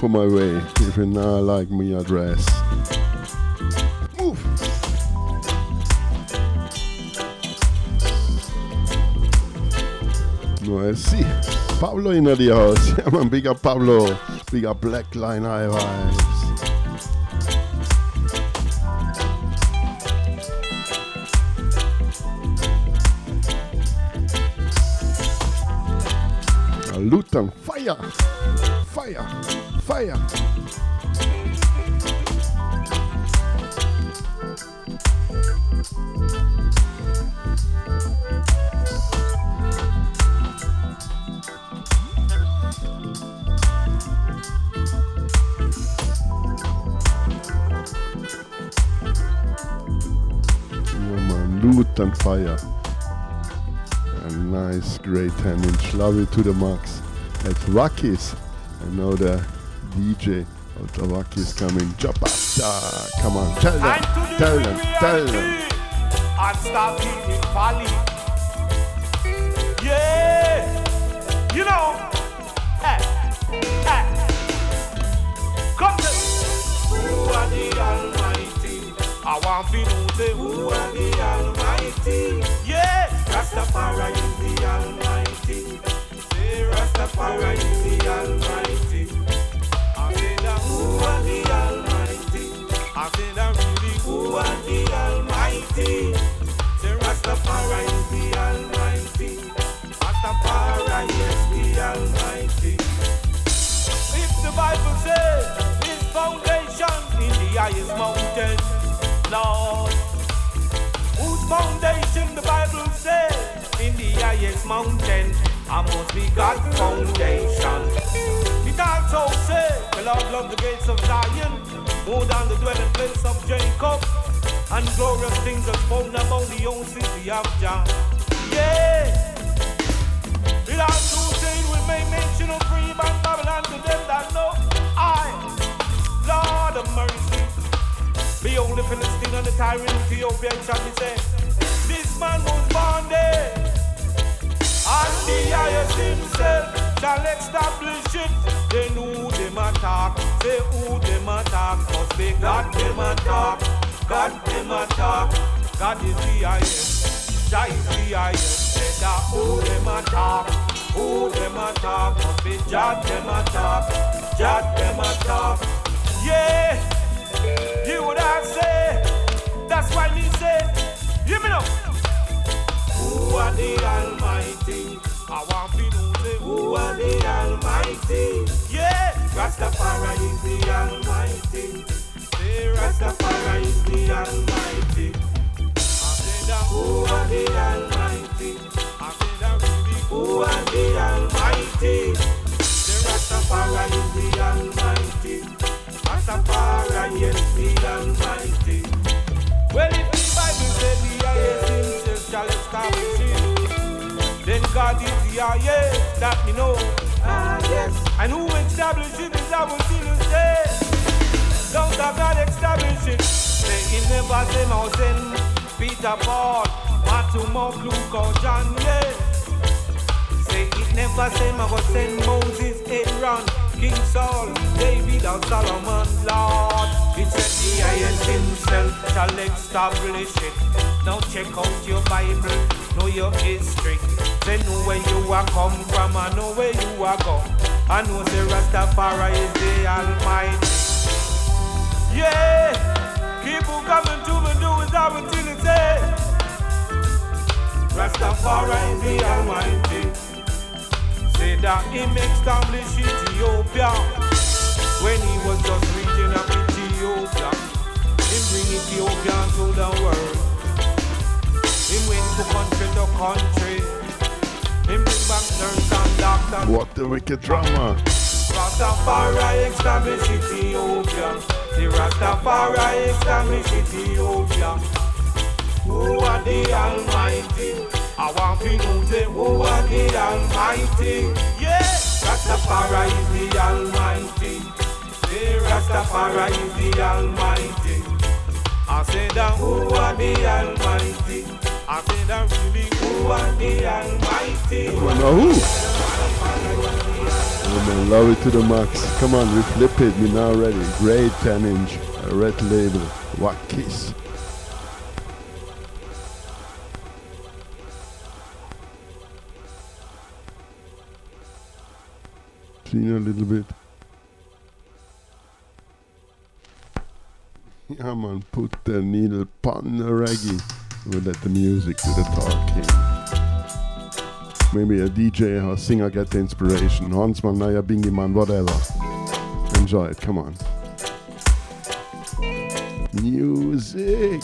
[0.09, 2.45] My way if you not like me address.
[4.19, 4.39] Move.
[10.63, 11.23] No, I see.
[11.79, 12.99] Pablo in the house.
[12.99, 14.19] Yeah, man, big up Pablo.
[14.51, 16.38] Big up Black Line High Vibes.
[55.09, 55.95] Great 10 inch.
[55.95, 57.01] Love it to the max.
[57.47, 58.35] At Rockies.
[58.85, 59.43] I know the
[59.97, 60.45] DJ
[60.81, 61.89] of the Rockies coming.
[61.97, 63.11] Jabata.
[63.23, 63.85] Come on, tell them.
[63.85, 64.79] And to the Tell them.
[65.01, 65.35] Tell them.
[65.35, 65.75] reality,
[66.41, 67.87] And stop being folly.
[69.83, 70.85] Yeah.
[71.55, 71.97] You know.
[72.85, 73.01] Hey.
[73.89, 74.05] Hey.
[75.79, 76.13] Come to
[76.93, 78.93] Who are the Almighty?
[79.25, 82.43] I want to know who are the Almighty?
[82.67, 83.09] Yeah.
[83.33, 84.28] Rastafari
[84.59, 85.63] the Almighty.
[86.33, 89.05] Say Rastafari is the Almighty.
[89.97, 90.37] I say
[90.67, 92.45] who are the Almighty?
[92.97, 93.29] I say
[93.59, 96.15] really who are the Almighty?
[96.81, 99.31] Say Rastafari is the Almighty.
[100.01, 102.75] Rastafari is the Almighty.
[104.21, 105.47] If the Bible says
[105.85, 108.59] his foundation in the highest mountain,
[109.31, 109.93] Lord,
[111.49, 113.33] foundation the Bible says
[113.81, 115.33] in the highest mountain,
[115.71, 117.81] I must be God's foundation.
[118.69, 121.53] It also says the Lord loved the gates of Zion
[122.05, 123.99] more than the dwelling place of Jacob,
[124.73, 127.87] and glorious things are found among the own city of John.
[128.53, 129.09] Yeah.
[130.69, 134.53] It also said we may mention of free and Babylon to them that know
[134.97, 135.33] I,
[136.29, 137.08] Lord of mercy.
[138.41, 141.19] The Philistine and the tyrant Ethiopian shall be said,
[141.89, 148.31] This man was born there, and the highest himself shall establish it.
[148.71, 153.59] Then who them attack, say who them attack, must be God them attack,
[154.09, 158.75] God them attack, God is the highest, Jah is the highest.
[158.75, 160.49] Say that who them attack,
[160.95, 165.59] who them attack, must be Jah them attack, Jah them attack.
[166.25, 166.98] Yeah.
[167.87, 169.03] You would I say,
[169.69, 170.61] that's why me say,
[171.27, 171.63] hear me now.
[172.99, 174.99] Who are the Almighty?
[175.31, 178.47] I want to know Who are the Almighty?
[178.75, 181.85] Yeah, Rastafari is the Almighty.
[182.37, 185.13] Say Rastafari is the Almighty.
[185.67, 186.55] I said.
[186.71, 188.59] Who are the Almighty?
[189.01, 189.63] I said.
[190.09, 192.15] Who are the Almighty?
[192.65, 195.58] Say Rastafari is the Almighty.
[199.75, 205.43] Well, if the Bible said the highest himself shall establish it, then God is the
[205.43, 206.75] highest that we know.
[207.23, 207.93] Ah, yes.
[208.19, 210.57] And who established it is our still say.
[211.73, 213.23] Don't have God establish it.
[213.23, 215.37] Say he never no sin.
[215.79, 216.65] Peter, Paul,
[217.05, 219.13] Matthew, Mark, Luke, or John, yeah.
[220.49, 223.45] Say it never I go send Moses, Aaron,
[223.81, 226.89] King Saul, David, or Solomon, Lord.
[227.17, 230.53] It said the highest himself shall establish it.
[231.07, 232.59] Now check out your Bible,
[232.99, 233.97] know your history.
[234.43, 237.41] Say know where you are come from, I know where you are go.
[237.89, 240.67] I know the Rastafari is the Almighty.
[242.19, 242.75] Yeah,
[243.45, 246.01] keep on coming to me, do as I will till it say.
[247.95, 250.18] Rastafari is the Almighty.
[251.39, 253.95] Say that him established Ethiopia
[255.07, 257.51] when he was just reaching up Ethiopia.
[258.27, 260.37] Him bring Ethiopia to the world.
[261.87, 263.79] Him went to country to country.
[264.91, 266.73] Him bring back nurse and doctor.
[266.73, 267.97] What the wicked drama.
[268.05, 271.39] Rastafari established Ethiopia.
[271.77, 274.71] The Rastafari established Ethiopia.
[275.87, 277.98] Who are the Almighty?
[278.21, 281.31] I want to know say who are the Almighty?
[281.63, 281.79] Yeah,
[282.27, 284.59] Rastafari is the Almighty.
[285.31, 288.03] The Rastafari is the Almighty.
[288.89, 291.45] I said that who are the Almighty?
[291.89, 294.87] I said that really who are the Almighty?
[295.21, 295.53] Now who?
[297.71, 299.19] Oh man, love it to the max.
[299.21, 300.17] Come on, we flip it.
[300.17, 300.85] We now ready.
[300.99, 301.99] Great 10 inch.
[302.33, 302.99] Red label.
[303.39, 304.13] What kiss.
[312.91, 313.65] Seen a little bit.
[317.91, 320.61] Yeah man, put the needle on the reggae.
[321.07, 322.85] We'll let the music do the talking.
[324.75, 327.11] Maybe a DJ or singer get the inspiration.
[327.11, 328.73] Hansman, Naya, Bingy Man, whatever.
[329.81, 330.55] Enjoy it, come on.
[333.23, 334.43] Music.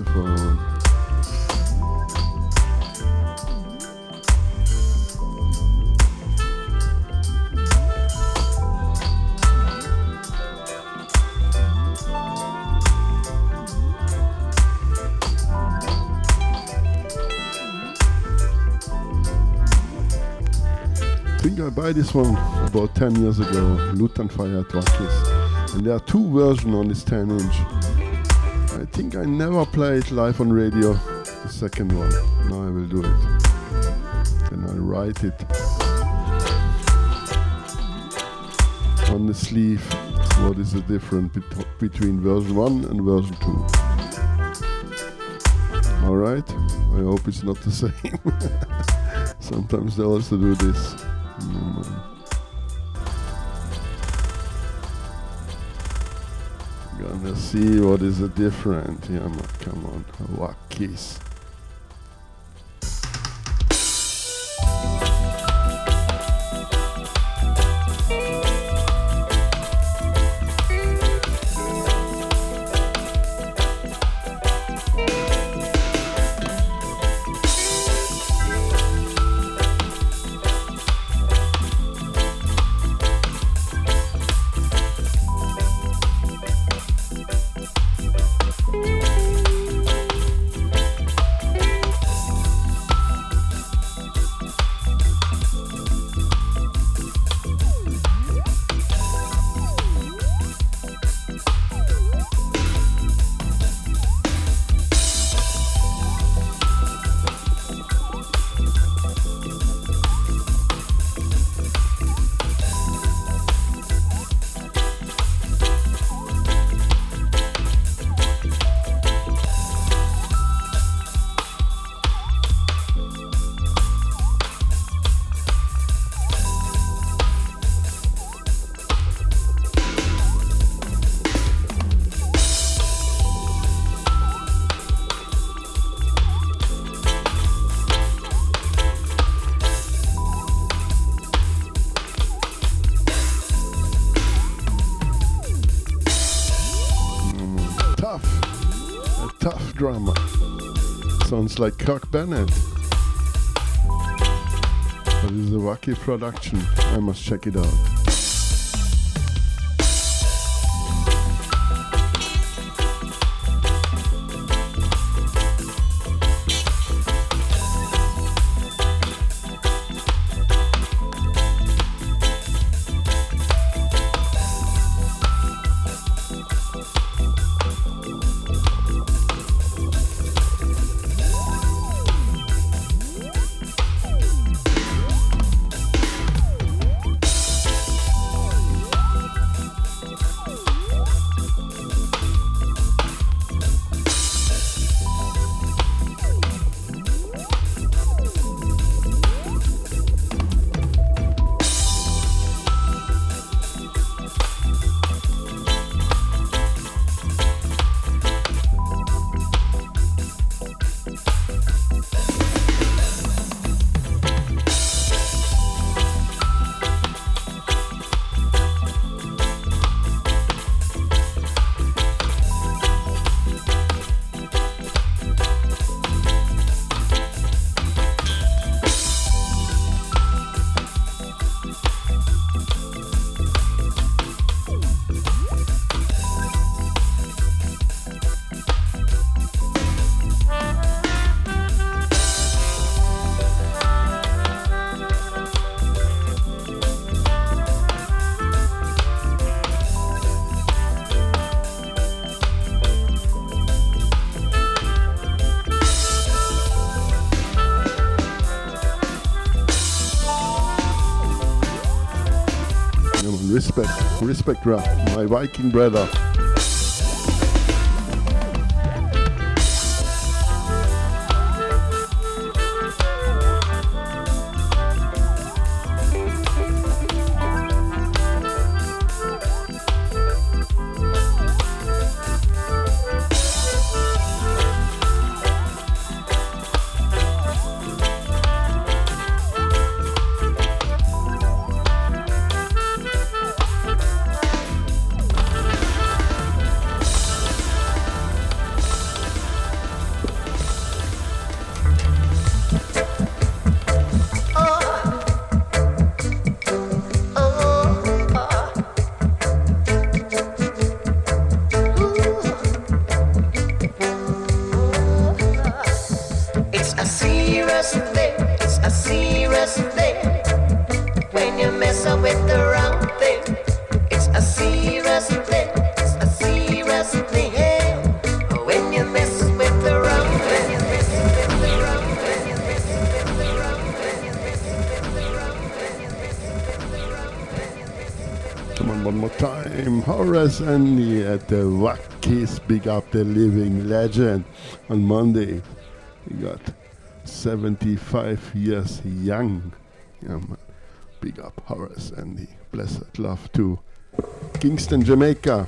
[0.00, 0.02] I
[21.42, 22.36] think I buy this one
[22.66, 25.74] about 10 years ago, Lutan Fyah Twakis.
[25.74, 27.79] And there are two versions on this 10 inch.
[29.00, 32.10] I think I never played live on radio, the second one.
[32.50, 33.20] Now I will do it.
[34.50, 35.42] Then I write it
[39.10, 39.82] on the sleeve.
[40.44, 43.46] What is the difference bet- between version 1 and version 2?
[46.04, 48.20] Alright, I hope it's not the same.
[49.40, 51.09] Sometimes they also do this.
[57.50, 59.10] See what is the different.
[59.10, 59.28] Yeah,
[59.58, 60.04] come on,
[60.36, 61.18] Wackies.
[61.18, 61.29] tough,
[151.26, 152.48] Sounds like Kirk Bennett.
[155.22, 156.60] But it's a wacky production.
[156.76, 157.89] I must check it out.
[264.50, 266.29] Respect, Rap, my Viking brother.
[341.40, 342.60] Andy at the Wackies.
[342.66, 344.44] Big up the living legend.
[344.88, 345.62] On Monday,
[346.28, 346.60] he got
[347.24, 349.72] 75 years young.
[350.22, 350.40] Yeah.
[351.20, 353.78] Big up Horace Andy Blessed love to
[354.60, 355.66] Kingston, Jamaica.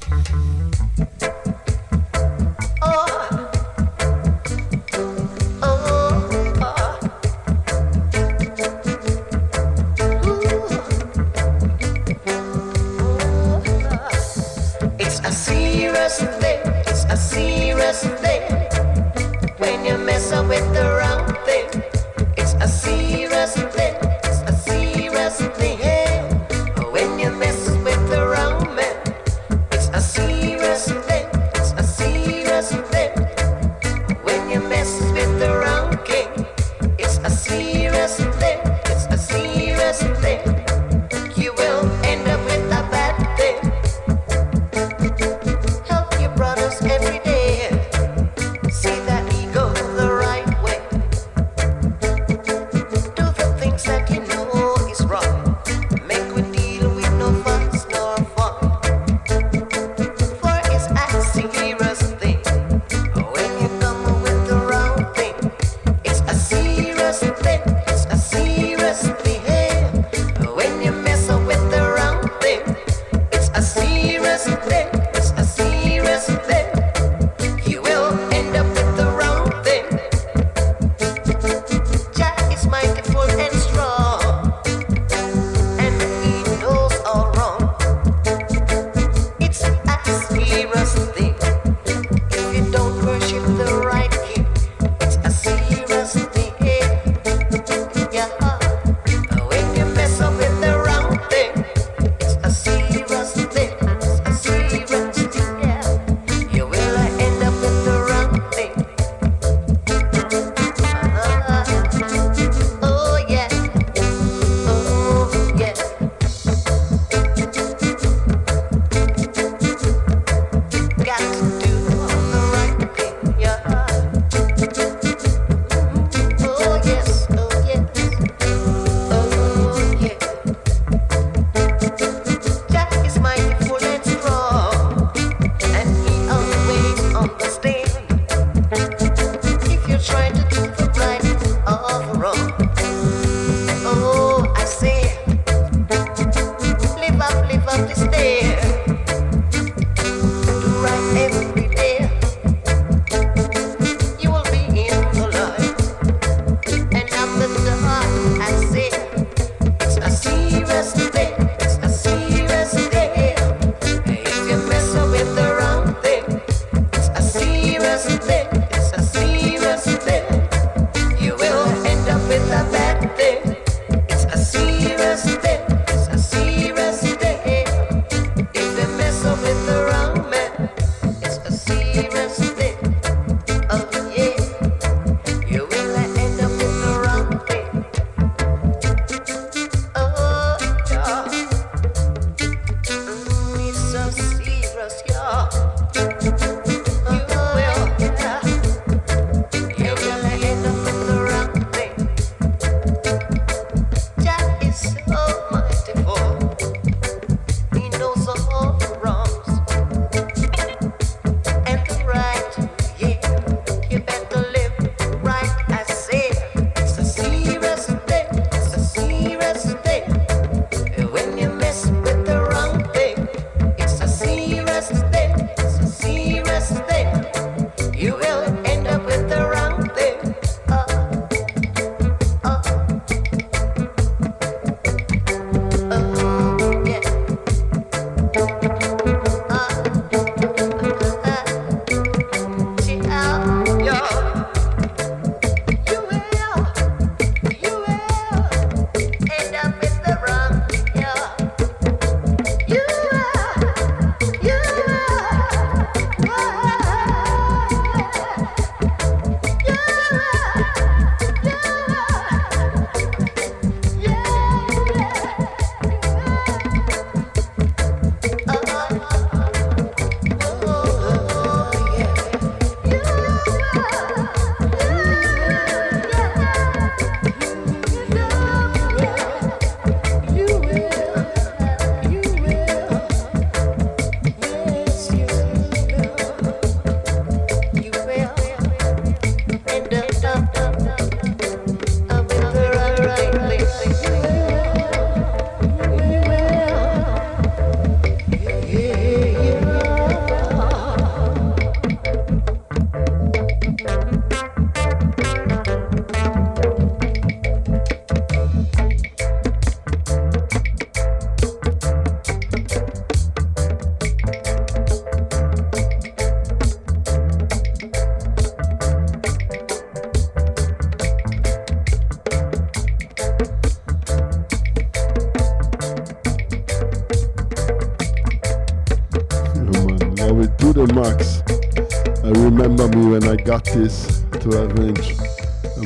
[332.82, 335.12] Remember me when I got this 12 inch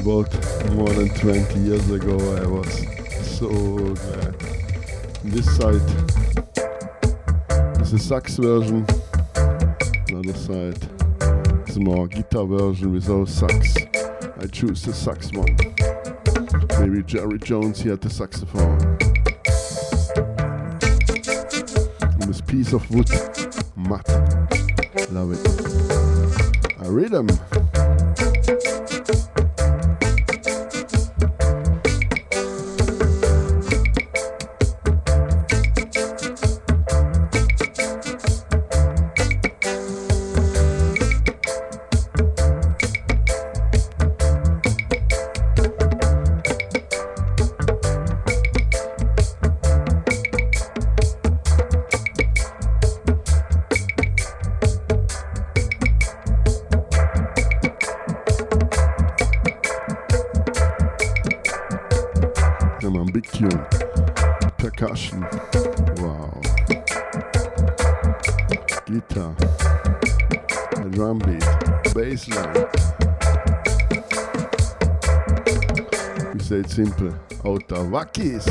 [0.01, 0.33] about
[0.73, 2.17] more than 20 years ago.
[2.37, 2.87] I was
[3.39, 4.35] so glad.
[5.25, 5.75] This side
[7.83, 8.87] is a sax version,
[10.09, 10.79] another side
[11.69, 13.77] is more guitar version without sax.
[14.39, 15.55] I choose the sax one.
[16.81, 18.81] Maybe Jerry Jones here at the saxophone.
[22.01, 23.11] And this piece of wood,
[23.77, 24.09] matte.
[25.11, 26.06] Love it.
[26.89, 27.66] Rhythm.
[77.77, 78.47] Outta Wackies.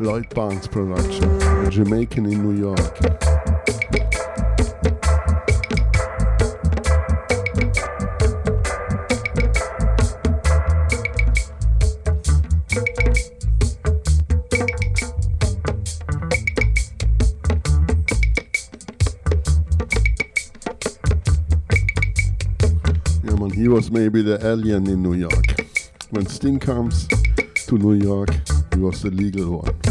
[0.00, 1.70] Lloyd Barnes production.
[1.70, 3.27] Jamaican in New York.
[24.08, 25.68] Maybe the alien in New York.
[26.08, 27.06] When Sting comes
[27.66, 28.30] to New York,
[28.72, 29.87] he was the legal one.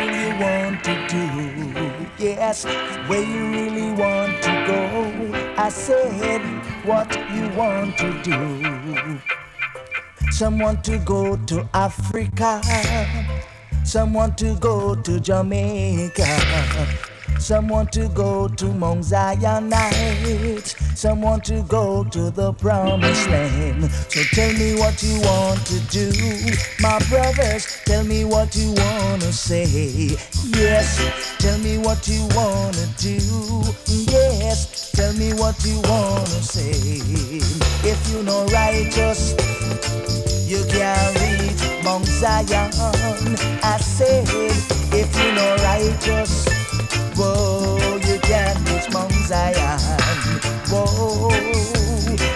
[0.00, 2.24] What you want to do?
[2.24, 2.64] Yes,
[3.06, 5.54] where you really want to go?
[5.58, 6.40] I said,
[6.86, 9.20] what you want to do?
[10.30, 12.62] Someone to go to Africa,
[13.84, 16.24] someone to go to Jamaica.
[17.38, 20.76] Someone to go to Mount Zion Heights.
[20.94, 23.90] Someone to go to the promised land.
[23.90, 26.12] So tell me what you want to do.
[26.80, 30.16] My brothers, tell me what you wanna say.
[30.56, 33.18] Yes, tell me what you wanna do.
[33.86, 36.72] Yes, tell me what you wanna say.
[37.84, 39.34] If you know righteous,
[40.48, 42.70] you can reach Mount Zion.
[43.62, 44.26] I said,
[44.94, 46.48] if you know righteous,
[47.16, 49.78] Whoa, you can't reach Mount Zion.
[50.72, 51.28] Whoa,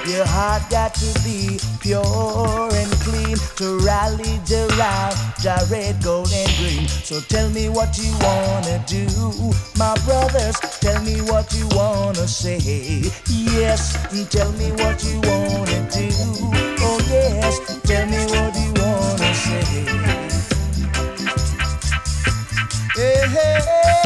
[0.07, 6.89] your heart got to be pure and clean to rally around Jared Gold and Green.
[6.89, 9.05] So tell me what you wanna do,
[9.77, 10.57] my brothers.
[10.81, 13.13] Tell me what you wanna say.
[13.29, 13.93] Yes,
[14.31, 16.09] tell me what you wanna do.
[16.81, 19.85] Oh yes, tell me what you wanna say.
[22.97, 24.04] Hey, hey, hey,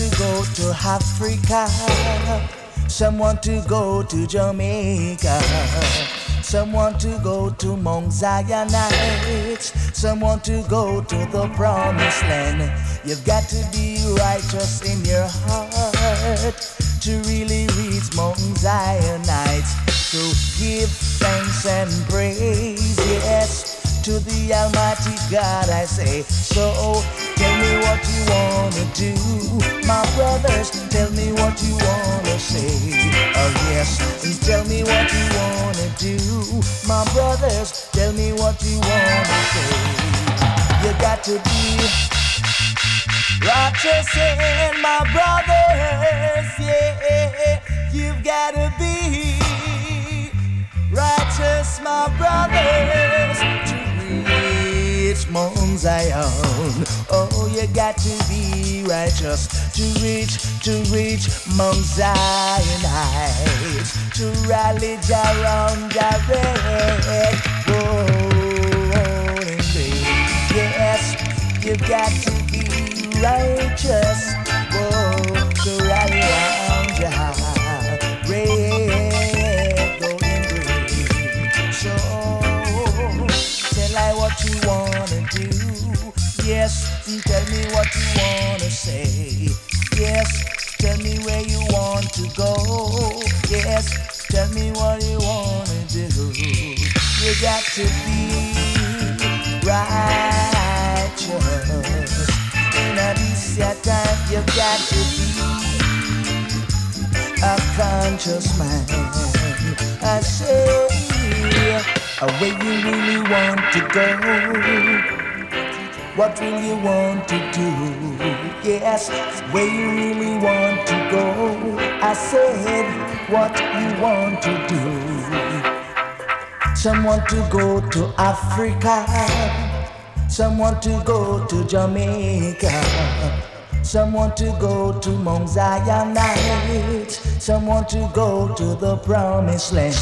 [0.00, 1.68] to go to Africa,
[2.88, 5.38] someone to go to Jamaica,
[6.42, 12.72] someone to go to Mount Zion Heights, someone to go to the promised land.
[13.04, 16.56] You've got to be righteous in your heart
[17.02, 19.74] to really reach Mount Zion Heights.
[19.92, 20.18] So
[20.58, 23.69] give thanks and praise, yes
[24.04, 26.22] to the Almighty God I say.
[26.22, 26.72] So
[27.36, 29.12] tell me what you wanna do,
[29.86, 30.70] my brothers.
[30.88, 32.96] Tell me what you wanna say.
[33.36, 36.16] Oh yes, and tell me what you wanna do,
[36.88, 37.88] my brothers.
[37.92, 40.00] Tell me what you wanna say.
[40.82, 41.78] You got to be
[43.44, 46.48] righteous in my brothers.
[46.58, 47.60] Yeah,
[47.92, 49.50] you've got to be
[50.92, 53.38] righteous, my brothers,
[55.30, 56.24] Mount Zion.
[57.08, 64.98] Oh, you got to be righteous to reach, to reach Mount Zion Heights, to rally
[65.12, 65.92] around.
[67.66, 68.06] Whoa,
[69.40, 70.02] indeed.
[70.54, 71.14] Yes,
[71.64, 72.62] you got to be
[73.20, 74.34] righteous.
[74.72, 76.59] Whoa, to rally
[86.50, 89.06] Yes, tell me what you wanna say.
[89.96, 90.28] Yes,
[90.78, 93.22] tell me where you want to go.
[93.48, 93.86] Yes,
[94.26, 96.08] tell me what you wanna do.
[97.22, 98.34] You got to be
[99.62, 100.26] righteous.
[102.82, 105.30] In a decent time, you got to be
[107.44, 108.84] a conscious man.
[110.02, 110.88] I say,
[112.40, 115.19] where you really want to go.
[116.16, 117.70] What will you want to do?
[118.68, 119.10] Yes,
[119.52, 121.78] where you really want to go.
[122.02, 122.86] I said,
[123.30, 124.82] what you want to do.
[126.74, 129.06] Someone to go to Africa,
[130.28, 132.72] someone to go to Jamaica.
[133.82, 137.18] Someone to go to Mount Zion Heights.
[137.42, 139.94] Someone to go to the promised land.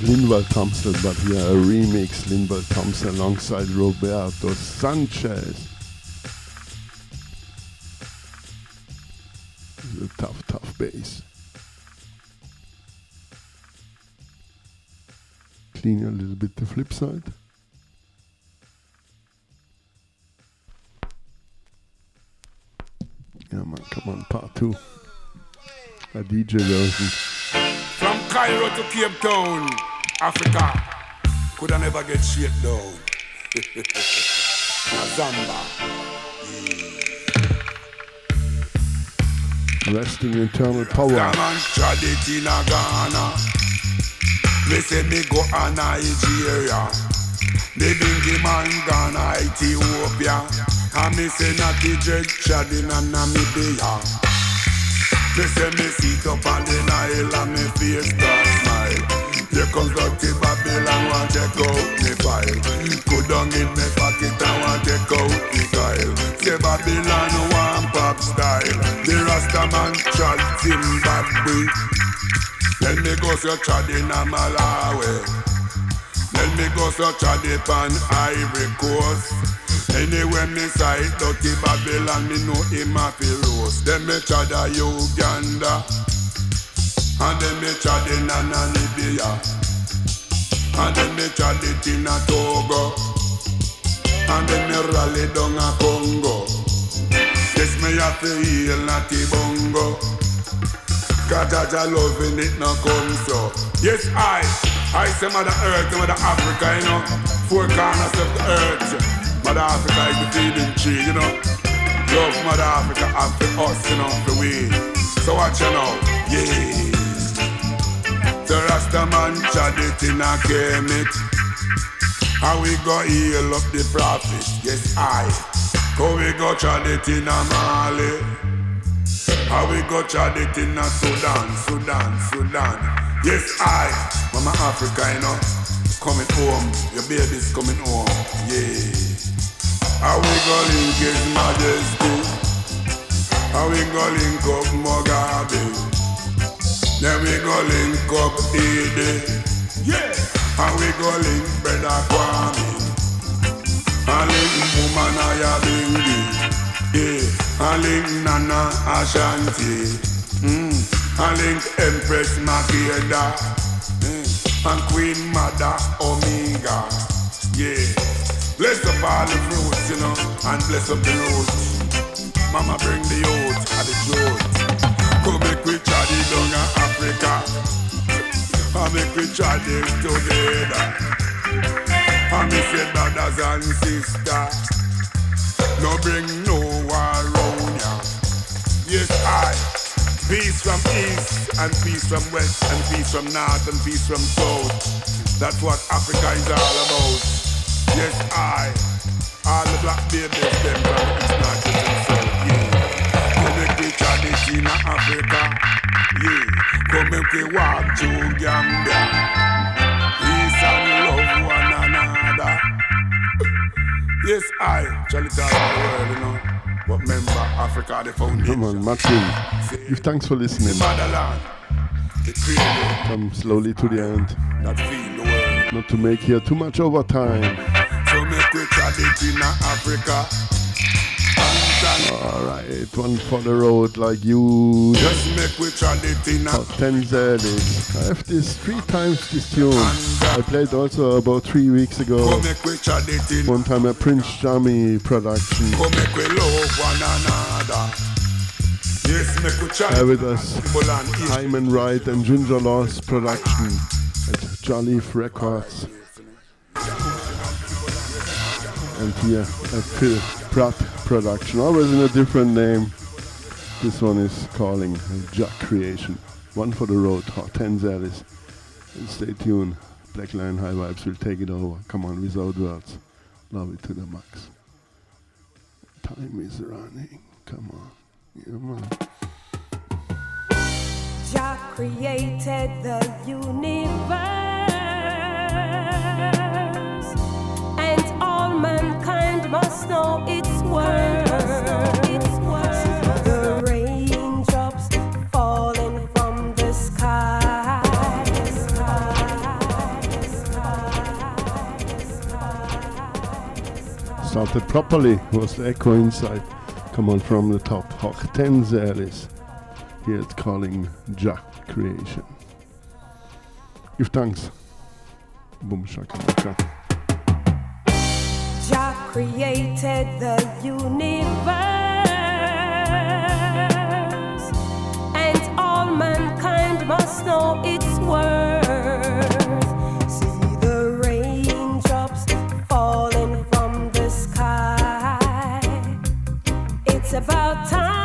[0.00, 5.68] Linval Thompson, but yeah, a remix Linval Thompson alongside Roberto Sanchez.
[10.02, 11.20] A tough, tough bass.
[15.74, 17.22] Clean a little bit the flip side.
[23.52, 24.74] Yeah, man, come on, part two.
[26.14, 27.06] A DJ version.
[27.98, 29.68] From Cairo to Cape Town,
[30.22, 30.82] Africa,
[31.56, 32.92] could I never get shit down.
[35.16, 35.60] Zamba.
[39.86, 39.96] Yeah.
[39.96, 41.08] Resting eternal power.
[41.08, 43.32] Man tried it in a Ghana.
[44.68, 46.84] Me say me go a Nigeria.
[47.80, 50.44] Me bingy man Ghana, Ethiopia.
[50.96, 54.02] And me say natty dread chadding and Namibia
[55.38, 59.19] Me say me sit up on the Nile and me face start smile
[59.72, 62.58] Comes dirty Babylon want take out me file.
[63.06, 68.18] Go down in me pocket and want take out me file Say Babylon want pop
[68.20, 68.78] style.
[69.06, 71.70] The Rasta man trad Zimbabwe.
[72.80, 75.22] Then me go so trad in Malawi
[76.32, 79.60] Then me go so trad on Ivory Coast.
[79.94, 83.84] Anyway, me sight dirty Babylon, me know him a fi roast.
[83.84, 85.84] Then me chad a Uganda,
[87.20, 89.30] and then me chad in Namibia,
[90.78, 92.94] and then me chad it in a Togo,
[94.32, 96.46] and then me rally down a Congo.
[97.56, 99.98] Yes, me have to heal natty bongo.
[101.28, 103.52] Cause Jaja loving it no come so.
[103.82, 104.42] Yes, I,
[104.92, 107.00] I say mother earth, mother Africa, you know,
[107.46, 109.44] four corners of the earth.
[109.44, 111.30] Mother Africa is the feeding tree, you know.
[112.16, 113.06] Love Mother Africa
[113.54, 114.70] for us, you know, for we.
[115.22, 115.98] So watch you know,
[116.30, 116.99] yes.
[118.50, 120.34] The Rasta man chad it in a
[120.98, 121.14] it.
[122.42, 125.30] How we go heal up the prophet, yes I.
[125.94, 128.10] How we go chad it in a Mali.
[129.46, 132.78] How we go chad it in a Sudan, Sudan, Sudan.
[133.22, 133.86] Yes I,
[134.34, 135.38] Mama Africa, you know,
[136.02, 136.66] coming home.
[136.90, 138.10] Your baby's coming home,
[138.50, 138.90] yeah.
[140.02, 142.18] How we go link His Majesty?
[143.54, 145.89] How we go link up Mugabe?
[147.00, 149.24] Then we go link up Idi.
[149.88, 150.12] Yeah.
[150.60, 152.60] How we go link Brother Kwame?
[154.04, 156.20] And link Mumanaya Bingi.
[156.92, 157.72] Yeah.
[157.72, 159.96] And link Nana Ashanti.
[160.44, 160.76] Mm.
[161.24, 163.32] And link Empress Makeda.
[164.04, 164.68] Mm.
[164.68, 166.84] And Queen Mother Omega.
[167.56, 167.80] Yeah.
[168.58, 170.14] Bless up all the fruits, you know,
[170.52, 171.80] and bless up the roots.
[172.52, 174.59] Mama bring the youth and the truth.
[175.30, 177.34] Come make we try it down in Africa.
[178.74, 180.84] And make we try it together.
[182.34, 184.56] And me say brothers and sisters.
[185.78, 187.94] No bring no war round ya.
[188.90, 189.54] Yes, I.
[190.26, 195.38] Peace from east and peace from west and peace from north and peace from south.
[195.38, 197.22] That's what Africa is all about.
[197.94, 198.74] Yes, I.
[199.46, 201.59] All the black babies, them from east,
[204.52, 205.42] in Africa,
[206.22, 206.44] yeah.
[206.90, 209.00] Come make we walk through Gambia.
[210.18, 212.60] Peace and love one another.
[214.26, 215.06] Yes, I.
[215.10, 216.38] Charlie all the world, you know.
[216.88, 218.54] But remember, Africa, the foundation.
[218.54, 219.24] Come on, Martin.
[219.88, 220.76] Give thanks for listening.
[220.78, 221.40] Motherland.
[223.04, 224.36] Come slowly to the end.
[225.72, 227.42] Not to make here too much overtime.
[228.08, 230.59] So make we it in Africa.
[231.82, 234.92] Alright, one for the road like you.
[234.96, 235.68] Just make we
[236.04, 236.44] it in
[236.76, 237.96] Tenzelis.
[237.96, 239.72] I have this three times this tune.
[239.72, 242.38] I played also about three weeks ago.
[243.46, 245.70] One time a Prince Jammy production.
[245.70, 247.94] Go make we love one another.
[249.08, 250.04] Yes, make we chat.
[250.04, 250.58] With us
[251.30, 253.70] Hyman Wright and Ginger Loss production
[254.28, 255.86] at Jah Life Records.
[258.98, 260.74] And here at Phil Pratt
[261.06, 262.92] production, always in a different name.
[263.82, 264.98] This one is calling
[265.30, 266.18] Jah Creation.
[266.54, 268.24] One for the road, Tenzelis.
[268.96, 269.76] And stay tuned.
[270.12, 271.78] Black Line High Vibes will take it over.
[271.86, 272.98] Come on, without words.
[273.52, 274.50] Love it to the max.
[276.02, 277.20] Time is running.
[277.46, 277.90] Come on.
[278.34, 278.88] Yeah, man.
[281.30, 284.10] Jah created the universe,
[287.78, 291.26] and all mankind must know its worth.
[293.24, 294.88] The raindrops
[295.32, 297.82] falling from the sky.
[304.24, 305.18] Started properly.
[305.32, 306.42] Was the echo inside?
[306.92, 307.92] Come on from the top.
[307.94, 309.26] Hoch Tenzelis.
[310.06, 312.24] Here it's calling Jah Creation.
[313.98, 314.50] Give thanks.
[315.62, 316.79] Boom shaka
[319.12, 321.26] created the universe,
[325.16, 328.62] and all mankind must know its worth.
[330.08, 332.24] See the raindrops
[332.68, 335.60] falling from the sky.
[336.86, 337.99] It's about time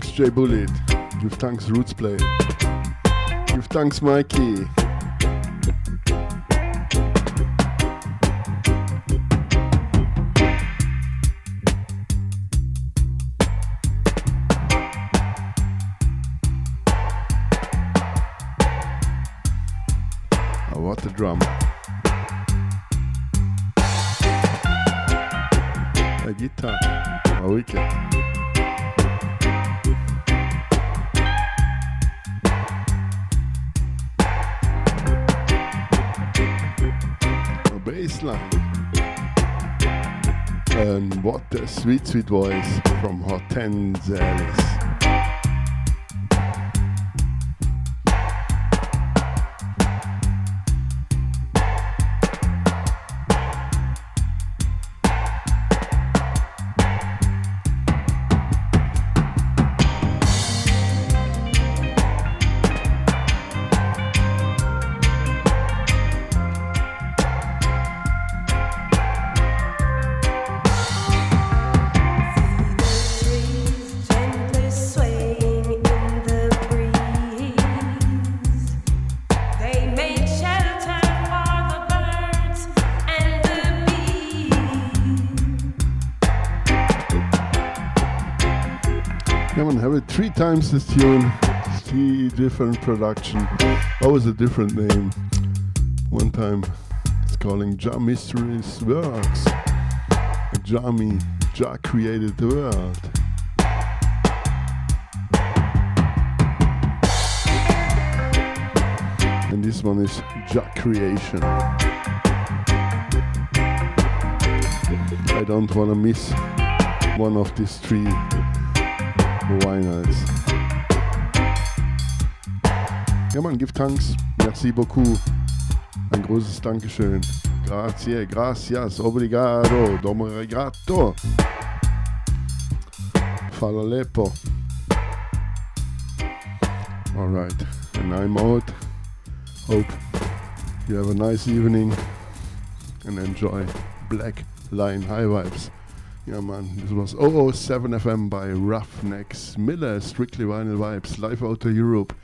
[0.00, 0.70] thanks J Bullet.
[1.20, 2.18] Give thanks Roots Play.
[3.48, 4.77] Give thanks Mikey.
[41.78, 44.77] Sweet, sweet voice from Hortense Ellis.
[90.70, 91.32] This tune,
[91.78, 93.48] three different production,
[94.02, 95.10] always a different name.
[96.10, 96.62] One time
[97.22, 99.46] it's calling Ja Mysteries Works.
[100.64, 101.18] Jami,
[101.54, 103.00] Jah created the world.
[109.50, 110.20] And this one is
[110.52, 111.42] Jah Creation.
[115.32, 116.30] I don't wanna miss
[117.16, 118.04] one of these three
[119.64, 120.37] Why not?
[123.34, 124.16] Ja, man, give thanks.
[124.38, 125.18] Merci beaucoup.
[126.12, 127.20] Ein großes Dankeschön.
[127.66, 131.14] Grazie, gracias, obrigado, domo regato.
[133.52, 134.32] Fala lepo.
[137.14, 137.66] Alright,
[138.00, 138.64] and I'm out.
[139.66, 139.92] Hope
[140.88, 141.94] you have a nice evening
[143.04, 143.66] and enjoy
[144.08, 145.70] Black Line High Vibes.
[146.26, 151.70] Yeah, man, this was 007 FM by Ruffneck Smille, Strictly Vinyl Vibz, live out to
[151.70, 152.14] Europe,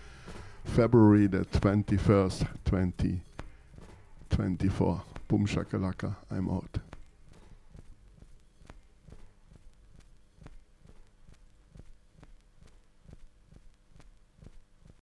[0.64, 5.02] February the 21st, 2024.
[5.28, 6.78] Boom shakalaka, I'm out.